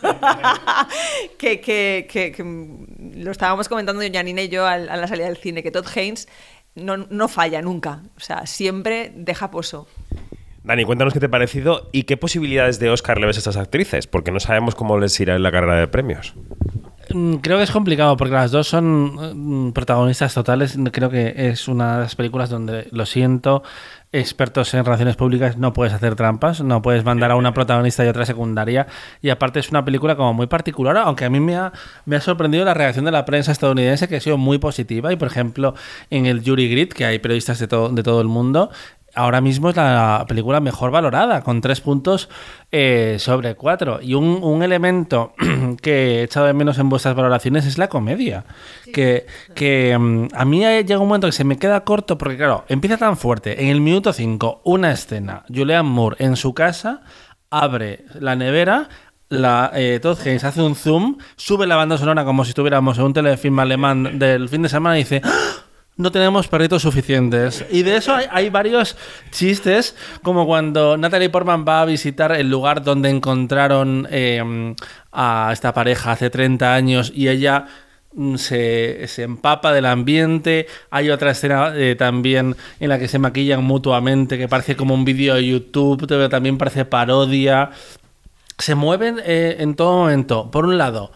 que, 1.39 1.61
que, 1.61 2.85
lo 3.17 3.31
estábamos 3.31 3.69
comentando 3.69 4.03
Janine 4.13 4.45
y 4.45 4.49
yo 4.49 4.67
a, 4.67 4.75
a 4.75 4.97
la 4.97 5.09
salida 5.09 5.27
del 5.27 5.37
cine, 5.37 5.63
que 5.63 5.73
Todd 5.73 5.87
Haynes 5.97 6.29
no, 6.77 6.97
no 6.99 7.27
falla 7.27 7.61
nunca. 7.61 8.03
O 8.17 8.21
sea, 8.21 8.47
siempre 8.47 9.13
deja 9.17 9.51
pozo. 9.51 9.89
Dani, 10.67 10.85
cuéntanos 10.85 11.15
qué 11.15 11.21
te 11.21 11.27
ha 11.27 11.31
parecido 11.31 11.89
y 11.93 12.03
qué 12.03 12.17
posibilidades 12.17 12.81
de 12.81 12.91
Oscar 12.91 13.19
le 13.19 13.27
ves 13.27 13.37
a 13.37 13.39
estas 13.39 13.57
actrices, 13.57 14.09
porque 14.09 14.33
no 14.33 14.41
sabemos 14.41 14.75
cómo 14.75 14.99
les 14.99 15.19
irá 15.21 15.37
en 15.37 15.45
la 15.45 15.53
carrera 15.53 15.77
de 15.77 15.87
premios. 15.87 16.35
Creo 17.41 17.59
que 17.59 17.63
es 17.63 17.71
complicado 17.71 18.17
porque 18.17 18.35
las 18.35 18.51
dos 18.51 18.67
son 18.67 19.73
protagonistas 19.73 20.35
totales. 20.35 20.77
Creo 20.91 21.09
que 21.09 21.35
es 21.37 21.69
una 21.69 21.95
de 21.95 22.01
las 22.01 22.17
películas 22.17 22.51
donde, 22.51 22.89
lo 22.91 23.07
siento, 23.07 23.63
expertos 24.11 24.75
en 24.75 24.85
relaciones 24.85 25.15
públicas 25.15 25.57
no 25.57 25.73
puedes 25.73 25.95
hacer 25.95 26.17
trampas, 26.17 26.61
no 26.63 26.83
puedes 26.83 27.05
mandar 27.05 27.31
a 27.31 27.37
una 27.37 27.55
protagonista 27.55 28.05
y 28.05 28.09
otra 28.09 28.27
secundaria. 28.27 28.89
Y 29.23 29.31
aparte 29.31 29.61
es 29.61 29.71
una 29.71 29.85
película 29.85 30.17
como 30.17 30.35
muy 30.35 30.49
particular, 30.49 30.97
aunque 30.97 31.25
a 31.25 31.31
mí 31.31 31.39
me 31.39 31.55
ha, 31.55 31.73
me 32.07 32.17
ha 32.17 32.21
sorprendido 32.21 32.65
la 32.65 32.75
reacción 32.75 33.05
de 33.05 33.13
la 33.13 33.25
prensa 33.25 33.53
estadounidense 33.53 34.09
que 34.09 34.17
ha 34.17 34.21
sido 34.21 34.37
muy 34.37 34.59
positiva. 34.59 35.13
Y 35.13 35.17
por 35.17 35.29
ejemplo, 35.29 35.75
en 36.11 36.27
el 36.27 36.43
Jury 36.45 36.69
Grid, 36.69 36.89
que 36.89 37.05
hay 37.05 37.21
periodistas 37.21 37.61
de, 37.61 37.69
de 37.69 38.03
todo 38.03 38.21
el 38.21 38.29
mundo, 38.29 38.71
ahora 39.17 39.41
mismo 39.41 39.71
es 39.71 39.77
la 39.77 40.25
película 40.29 40.61
mejor 40.61 40.91
valorada, 40.91 41.43
con 41.43 41.61
tres 41.61 41.81
puntos 41.81 42.29
eh, 42.71 43.17
sobre 43.19 43.57
cuatro. 43.57 43.99
Y 44.01 44.15
un, 44.15 44.39
un, 44.43 44.63
elemento 44.63 45.35
que 45.83 46.21
he 46.21 46.23
echado 46.23 46.47
de 46.47 46.53
menos 46.53 46.79
en 46.79 46.89
vuestras 46.89 47.17
valoraciones 47.17 47.67
es 47.67 47.79
la 47.79 47.89
comedia. 47.89 48.45
Sí. 48.85 48.93
Que, 48.93 49.27
que 49.55 49.97
um, 49.97 50.29
a 50.33 50.45
mí 50.45 50.61
llega 50.61 50.99
un 50.99 51.09
momento 51.09 51.27
que 51.27 51.33
se 51.33 51.45
me 51.45 51.59
queda 51.59 51.81
corto, 51.81 52.19
porque 52.19 52.37
claro, 52.37 52.65
empieza 52.69 52.99
tan 52.99 53.17
fuerte. 53.17 53.63
En 53.63 53.69
el 53.69 53.81
minuto 53.81 54.13
5, 54.13 54.61
una 54.65 54.93
escena. 54.93 55.45
Julianne 55.49 55.89
Moore 55.89 56.17
en 56.21 56.37
su 56.37 56.55
casa 56.55 57.01
abre 57.51 58.05
la 58.21 58.37
nevera. 58.37 58.89
La, 59.29 59.73
eh, 59.75 59.99
Todd 60.01 60.21
Haynes 60.25 60.45
hace 60.45 60.63
un 60.63 60.77
zoom, 60.77 61.19
sube 61.35 61.67
la 61.67 61.75
banda 61.75 61.99
sonora 61.99 62.25
como 62.25 62.45
si 62.45 62.51
estuviéramos 62.51 62.97
en 62.99 63.05
un 63.07 63.13
telefilm 63.13 63.59
alemán 63.59 64.21
del 64.21 64.49
fin 64.49 64.63
de 64.63 64.69
semana 64.69 64.97
y 64.97 65.03
dice 65.03 65.21
¡Ah! 65.25 65.66
No 65.97 66.13
tenemos 66.13 66.49
perritos 66.49 66.83
suficientes. 66.83 67.65
Y 67.71 67.83
de 67.83 67.97
eso 67.97 68.15
hay, 68.15 68.51
varios 68.51 68.97
chistes, 69.31 69.97
como 70.23 70.47
cuando 70.47 70.97
Natalie 70.97 71.31
Portman 71.31 71.65
va 71.67 71.83
a 71.83 71.85
visitar 71.87 72.33
el 72.33 72.51
lugar 72.51 72.83
donde 72.83 73.09
encontraron 73.09 74.07
eh, 74.11 74.75
a 75.13 75.51
esta 75.53 75.73
pareja 75.73 76.13
hace 76.13 76.29
30 76.29 76.75
años 76.75 77.13
y 77.15 77.29
ella 77.29 77.67
mm, 78.13 78.37
se, 78.37 79.09
se, 79.09 79.23
empapa 79.23 79.73
del 79.73 79.87
ambiente. 79.87 80.67
Hay 80.91 81.09
otra 81.09 81.31
escena 81.31 81.73
eh, 81.75 81.97
también 81.97 82.57
en 82.79 82.89
la 82.91 82.99
que 82.99 83.09
se 83.09 83.19
maquillan 83.19 83.65
mutuamente, 83.65 84.37
que 84.37 84.49
parece 84.49 84.77
como 84.77 84.95
un 84.95 85.05
vídeo 85.07 85.35
de 85.35 85.47
YouTube, 85.47 86.05
pero 86.07 86.29
también 86.29 86.59
parece 86.59 86.85
parodia. 86.85 87.71
Se 88.59 88.75
mueven 88.75 89.19
eh, 89.25 89.57
en 89.61 89.75
todo 89.75 89.97
momento. 89.97 90.51
Por 90.51 90.67
un 90.67 90.77
lado, 90.77 91.11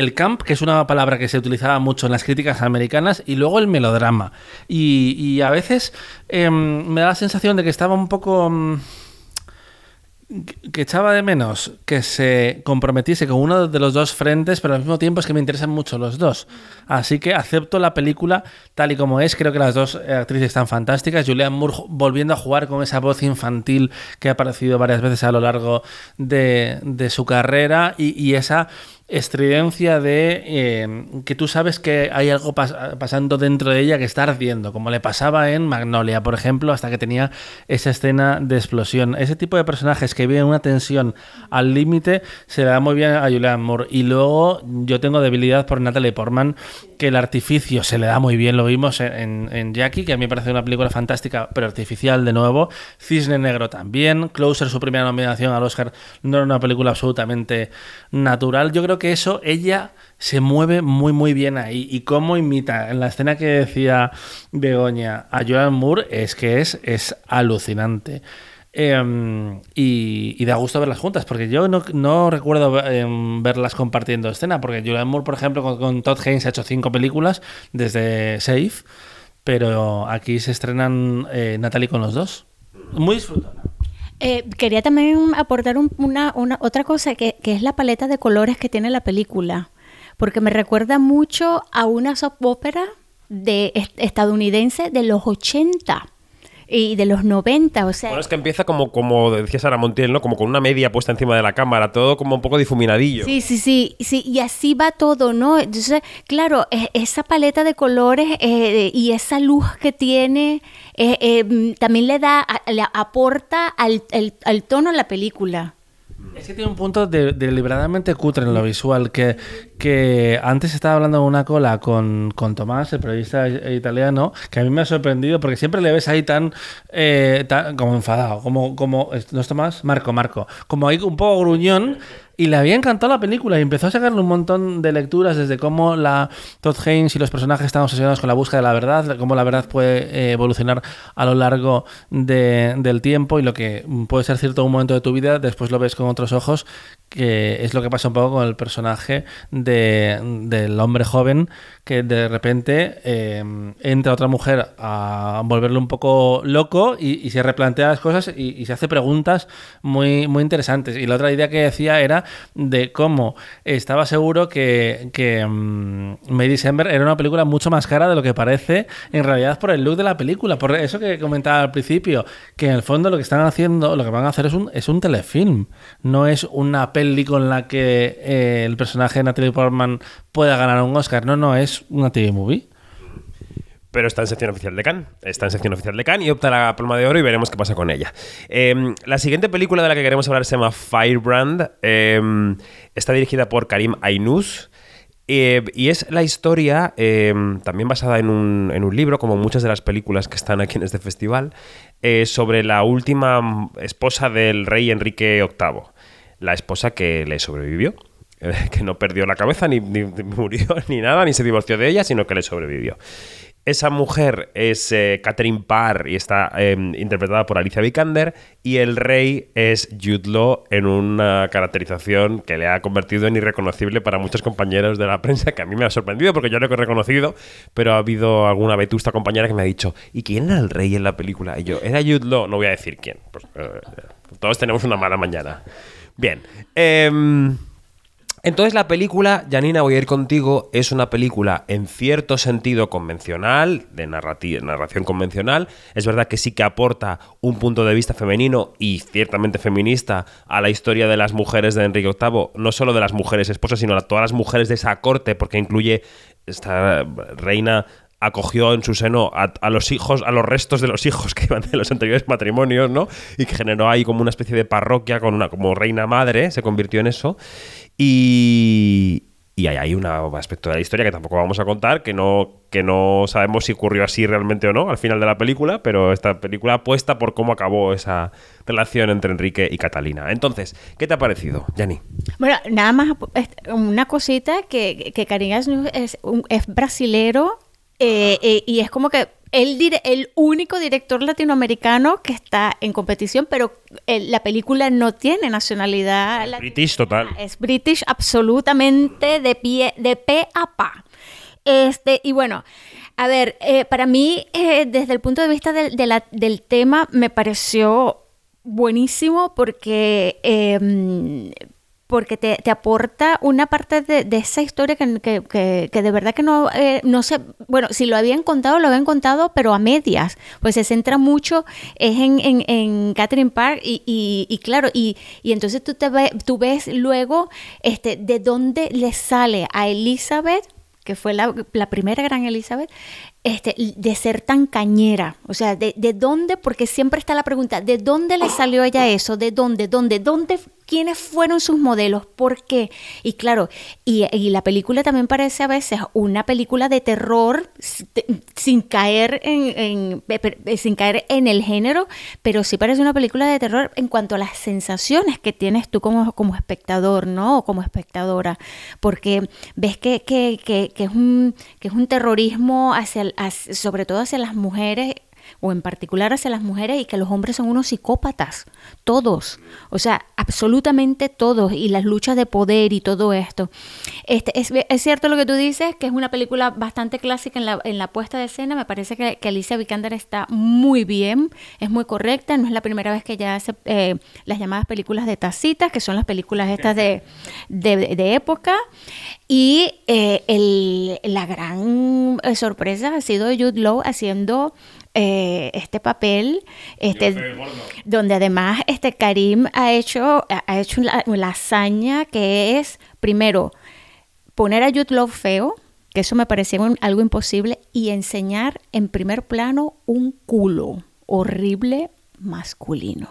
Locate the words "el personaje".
148.48-149.24, 178.66-179.20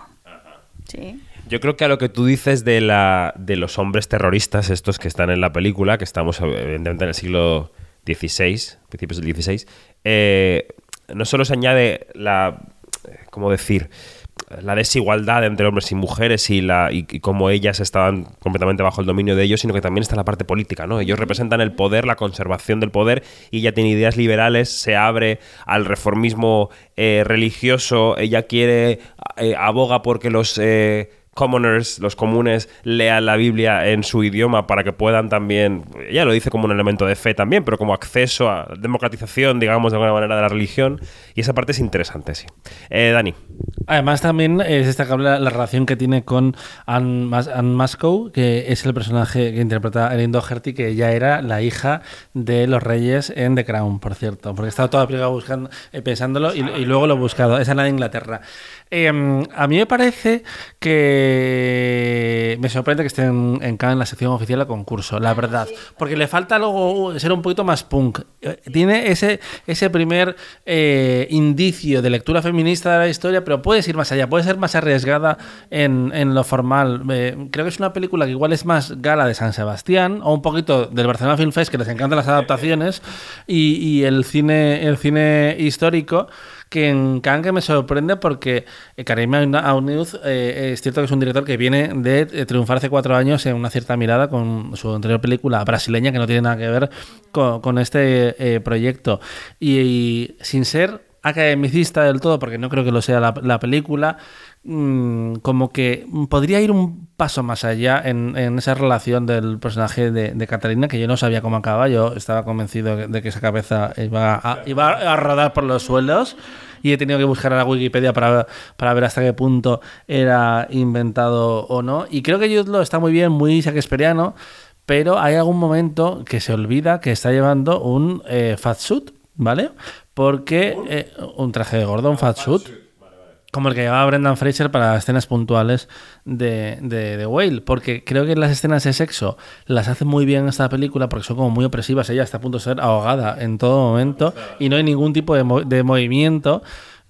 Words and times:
Sí. 0.85 1.21
Yo 1.49 1.59
creo 1.59 1.75
que 1.75 1.83
a 1.83 1.87
lo 1.87 1.97
que 1.97 2.09
tú 2.09 2.25
dices 2.25 2.63
de, 2.63 2.79
la, 2.79 3.33
de 3.35 3.55
los 3.55 3.79
hombres 3.79 4.07
terroristas, 4.07 4.69
estos 4.69 4.99
que 4.99 5.07
están 5.07 5.31
en 5.31 5.41
la 5.41 5.51
película, 5.51 5.97
que 5.97 6.03
estamos 6.03 6.39
evidentemente 6.41 7.05
en 7.05 7.07
el 7.07 7.15
siglo 7.15 7.71
XVI, 8.05 8.77
principios 8.87 9.19
del 9.19 9.35
XVI, 9.35 9.65
eh, 10.03 10.67
no 11.11 11.25
solo 11.25 11.45
se 11.45 11.53
añade 11.53 12.05
la, 12.13 12.61
¿cómo 13.31 13.49
decir? 13.49 13.89
la 14.61 14.75
desigualdad 14.75 15.43
entre 15.45 15.67
hombres 15.67 15.91
y 15.91 15.95
mujeres 15.95 16.49
y, 16.49 16.61
la, 16.61 16.91
y, 16.91 17.05
y 17.09 17.19
cómo 17.19 17.49
ellas 17.49 17.79
estaban 17.79 18.25
completamente 18.39 18.83
bajo 18.83 19.01
el 19.01 19.07
dominio 19.07 19.35
de 19.35 19.43
ellos, 19.43 19.61
sino 19.61 19.73
que 19.73 19.81
también 19.81 20.01
está 20.01 20.15
la 20.15 20.25
parte 20.25 20.45
política, 20.45 20.87
¿no? 20.87 20.99
Ellos 20.99 21.19
representan 21.19 21.61
el 21.61 21.73
poder, 21.73 22.05
la 22.05 22.15
conservación 22.15 22.79
del 22.79 22.89
poder, 22.91 23.23
y 23.51 23.59
ella 23.59 23.73
tiene 23.73 23.89
ideas 23.91 24.17
liberales, 24.17 24.69
se 24.69 24.95
abre 24.95 25.39
al 25.65 25.85
reformismo 25.85 26.69
eh, 26.95 27.23
religioso, 27.25 28.17
ella 28.17 28.43
quiere, 28.43 28.99
eh, 29.37 29.55
aboga 29.57 30.01
porque 30.01 30.29
los 30.29 30.59
commoners, 31.39 31.99
los 31.99 32.17
comunes, 32.17 32.67
lean 32.83 33.25
la 33.25 33.37
Biblia 33.37 33.87
en 33.87 34.03
su 34.03 34.25
idioma 34.25 34.67
para 34.67 34.83
que 34.83 34.91
puedan 34.91 35.29
también, 35.29 35.85
ella 36.09 36.25
lo 36.25 36.33
dice 36.33 36.49
como 36.49 36.65
un 36.65 36.71
elemento 36.71 37.05
de 37.05 37.15
fe 37.15 37.33
también, 37.33 37.63
pero 37.63 37.77
como 37.77 37.93
acceso 37.93 38.49
a 38.49 38.67
democratización, 38.77 39.57
digamos, 39.57 39.93
de 39.93 39.95
alguna 39.95 40.11
manera, 40.11 40.35
de 40.35 40.41
la 40.41 40.49
religión, 40.49 40.99
y 41.35 41.39
esa 41.39 41.53
parte 41.53 41.71
es 41.71 41.79
interesante, 41.79 42.35
sí. 42.35 42.45
Eh, 42.89 43.11
Dani. 43.13 43.35
Además, 43.87 44.19
también 44.19 44.59
es 44.59 44.85
destacable 44.85 45.29
la, 45.29 45.39
la 45.39 45.49
relación 45.49 45.85
que 45.85 45.95
tiene 45.95 46.25
con 46.25 46.57
Anne, 46.85 47.33
Anne 47.33 47.73
Mascow, 47.73 48.33
que 48.33 48.65
es 48.67 48.85
el 48.85 48.93
personaje 48.93 49.53
que 49.53 49.61
interpreta 49.61 50.13
Erin 50.13 50.33
Doherty, 50.33 50.73
que 50.73 50.93
ya 50.95 51.13
era 51.13 51.41
la 51.41 51.61
hija 51.61 52.01
de 52.33 52.67
los 52.67 52.83
reyes 52.83 53.31
en 53.33 53.55
The 53.55 53.63
Crown, 53.63 54.01
por 54.01 54.13
cierto. 54.13 54.53
Porque 54.53 54.65
he 54.65 54.69
estado 54.69 54.89
toda 54.89 55.07
la 55.09 55.27
buscando, 55.27 55.69
eh, 55.93 56.01
pensándolo 56.01 56.53
y, 56.53 56.59
y 56.59 56.85
luego 56.85 57.07
lo 57.07 57.13
he 57.15 57.17
buscado. 57.17 57.57
Esa 57.59 57.71
es 57.71 57.77
la 57.77 57.83
de 57.83 57.89
Inglaterra. 57.89 58.41
Eh, 58.91 59.07
a 59.07 59.67
mí 59.67 59.77
me 59.77 59.85
parece 59.85 60.43
que 60.79 62.57
me 62.59 62.69
sorprende 62.69 63.03
que 63.03 63.07
esté 63.07 63.23
en, 63.23 63.77
Cannes 63.77 63.93
en 63.93 63.99
la 63.99 64.05
sección 64.05 64.31
oficial 64.31 64.61
a 64.61 64.65
concurso, 64.65 65.19
la 65.19 65.33
verdad. 65.33 65.67
Porque 65.97 66.17
le 66.17 66.27
falta 66.27 66.57
luego 66.57 67.17
ser 67.19 67.31
un 67.31 67.41
poquito 67.41 67.63
más 67.63 67.83
punk. 67.83 68.21
Eh, 68.41 68.59
Tiene 68.71 69.11
ese, 69.11 69.39
ese 69.67 69.89
primer 69.89 70.35
eh, 70.65 71.27
indicio 71.29 72.01
de 72.01 72.09
lectura 72.09 72.41
feminista 72.41 72.93
de 72.93 72.97
la 72.99 73.07
historia, 73.09 73.43
pero 73.43 73.61
puedes 73.61 73.87
ir 73.87 73.95
más 73.95 74.11
allá, 74.11 74.27
puede 74.27 74.43
ser 74.43 74.57
más 74.57 74.75
arriesgada 74.75 75.37
en, 75.69 76.11
en 76.13 76.33
lo 76.33 76.43
formal. 76.43 77.03
Eh, 77.11 77.47
creo 77.51 77.65
que 77.65 77.69
es 77.69 77.79
una 77.79 77.93
película 77.93 78.25
que 78.25 78.31
igual 78.31 78.53
es 78.53 78.65
más 78.65 79.01
gala 79.01 79.27
de 79.27 79.35
San 79.35 79.53
Sebastián 79.53 80.21
o 80.23 80.33
un 80.33 80.41
poquito 80.41 80.87
del 80.87 81.07
Barcelona 81.07 81.37
Film 81.37 81.51
Fest, 81.51 81.69
que 81.71 81.77
les 81.77 81.87
encantan 81.87 82.17
las 82.17 82.27
adaptaciones, 82.27 83.01
y, 83.45 83.75
y 83.75 84.03
el, 84.03 84.25
cine, 84.25 84.87
el 84.87 84.97
cine 84.97 85.55
histórico 85.59 86.27
que 86.69 86.89
en 86.89 87.21
que 87.21 87.51
me 87.51 87.61
sorprende 87.61 88.15
porque 88.15 88.65
eh, 88.95 89.03
Karim 89.03 89.33
Aunuz 89.55 90.15
eh, 90.23 90.71
es 90.73 90.81
cierto 90.81 91.01
que 91.01 91.05
es 91.05 91.11
un 91.11 91.19
director 91.19 91.43
que 91.43 91.57
viene 91.57 91.89
de 91.95 92.21
eh, 92.21 92.45
triunfar 92.45 92.77
hace 92.77 92.89
cuatro 92.89 93.15
años 93.15 93.45
en 93.47 93.55
una 93.55 93.69
cierta 93.69 93.97
mirada 93.97 94.29
con 94.29 94.77
su 94.77 94.93
anterior 94.93 95.19
película 95.19 95.63
brasileña 95.63 96.11
que 96.11 96.19
no 96.19 96.27
tiene 96.27 96.43
nada 96.43 96.57
que 96.57 96.67
ver 96.67 96.89
con, 97.31 97.61
con 97.61 97.79
este 97.79 98.61
proyecto. 98.63 99.19
Y 99.59 100.35
sin 100.41 100.63
ser 100.65 101.08
academicista 101.21 102.03
del 102.03 102.21
todo 102.21 102.39
porque 102.39 102.57
no 102.57 102.69
creo 102.69 102.83
que 102.83 102.91
lo 102.91 103.01
sea 103.01 103.19
la, 103.19 103.33
la 103.41 103.59
película 103.59 104.17
mm, 104.63 105.35
como 105.35 105.71
que 105.71 106.07
podría 106.29 106.61
ir 106.61 106.71
un 106.71 107.07
paso 107.17 107.43
más 107.43 107.65
allá 107.65 108.01
en, 108.03 108.37
esa 108.57 108.73
relación 108.73 109.25
del 109.25 109.59
personaje 109.59 110.11
de, 110.11 110.47
Catalina, 110.47 110.87
que 110.87 110.99
yo 110.99 111.07
no 111.07 111.17
sabía 111.17 111.41
cómo 111.41 111.57
acababa, 111.57 111.89
yo 111.89 112.13
estaba 112.15 112.43
convencido 112.45 112.95
de 112.95 113.21
que 113.21 113.29
esa 113.29 113.41
cabeza 113.41 113.93
iba 113.97 114.35
a, 114.35 114.61
iba 114.65 114.91
a 114.91 115.15
rodar 115.17 115.53
por 115.53 115.65
los 115.65 115.83
suelos 115.83 116.37
y 116.81 116.93
he 116.93 116.97
tenido 116.97 117.19
que 117.19 117.25
buscar 117.25 117.53
a 117.53 117.57
la 117.57 117.65
Wikipedia 117.65 118.13
para, 118.13 118.47
para 118.77 118.93
ver 118.93 119.03
hasta 119.03 119.21
qué 119.21 119.33
punto 119.33 119.81
era 120.07 120.67
inventado 120.69 121.65
o 121.67 121.81
no. 121.81 122.05
Y 122.09 122.21
creo 122.21 122.39
que 122.39 122.47
Law 122.47 122.81
está 122.81 122.99
muy 122.99 123.11
bien, 123.11 123.31
muy 123.31 123.61
shakespeariano, 123.61 124.35
pero 124.85 125.19
hay 125.19 125.35
algún 125.35 125.57
momento 125.57 126.23
que 126.25 126.39
se 126.39 126.53
olvida 126.53 126.99
que 126.99 127.11
está 127.11 127.31
llevando 127.31 127.81
un 127.81 128.23
eh, 128.27 128.55
fat 128.57 128.77
suit, 128.77 129.11
¿vale? 129.35 129.71
Porque 130.19 130.77
eh, 130.89 131.13
un 131.37 131.53
traje 131.53 131.77
de 131.77 131.85
gordo, 131.85 132.11
un 132.11 132.17
fat 132.17 132.35
suit. 132.35 132.67
Como 133.53 133.69
el 133.69 133.73
que 133.73 133.83
llevaba 133.83 134.05
Brendan 134.05 134.35
Fraser 134.35 134.69
para 134.69 134.97
escenas 134.97 135.27
puntuales 135.27 135.87
de, 136.25 136.77
de, 136.81 137.15
de, 137.15 137.25
Whale. 137.25 137.61
Porque 137.61 138.03
creo 138.03 138.25
que 138.25 138.35
las 138.35 138.51
escenas 138.51 138.83
de 138.83 138.91
sexo 138.91 139.37
las 139.65 139.87
hace 139.87 140.03
muy 140.03 140.25
bien 140.25 140.49
esta 140.49 140.67
película 140.67 141.07
porque 141.07 141.25
son 141.25 141.37
como 141.37 141.51
muy 141.51 141.63
opresivas. 141.63 142.09
Ella 142.09 142.23
está 142.23 142.35
a 142.35 142.41
punto 142.41 142.57
de 142.57 142.65
ser 142.65 142.81
ahogada 142.81 143.41
en 143.41 143.57
todo 143.57 143.79
momento 143.79 144.33
y 144.59 144.67
no 144.67 144.75
hay 144.75 144.83
ningún 144.83 145.13
tipo 145.13 145.35
de, 145.35 145.45
mo 145.45 145.61
de 145.61 145.83
movimiento 145.83 146.63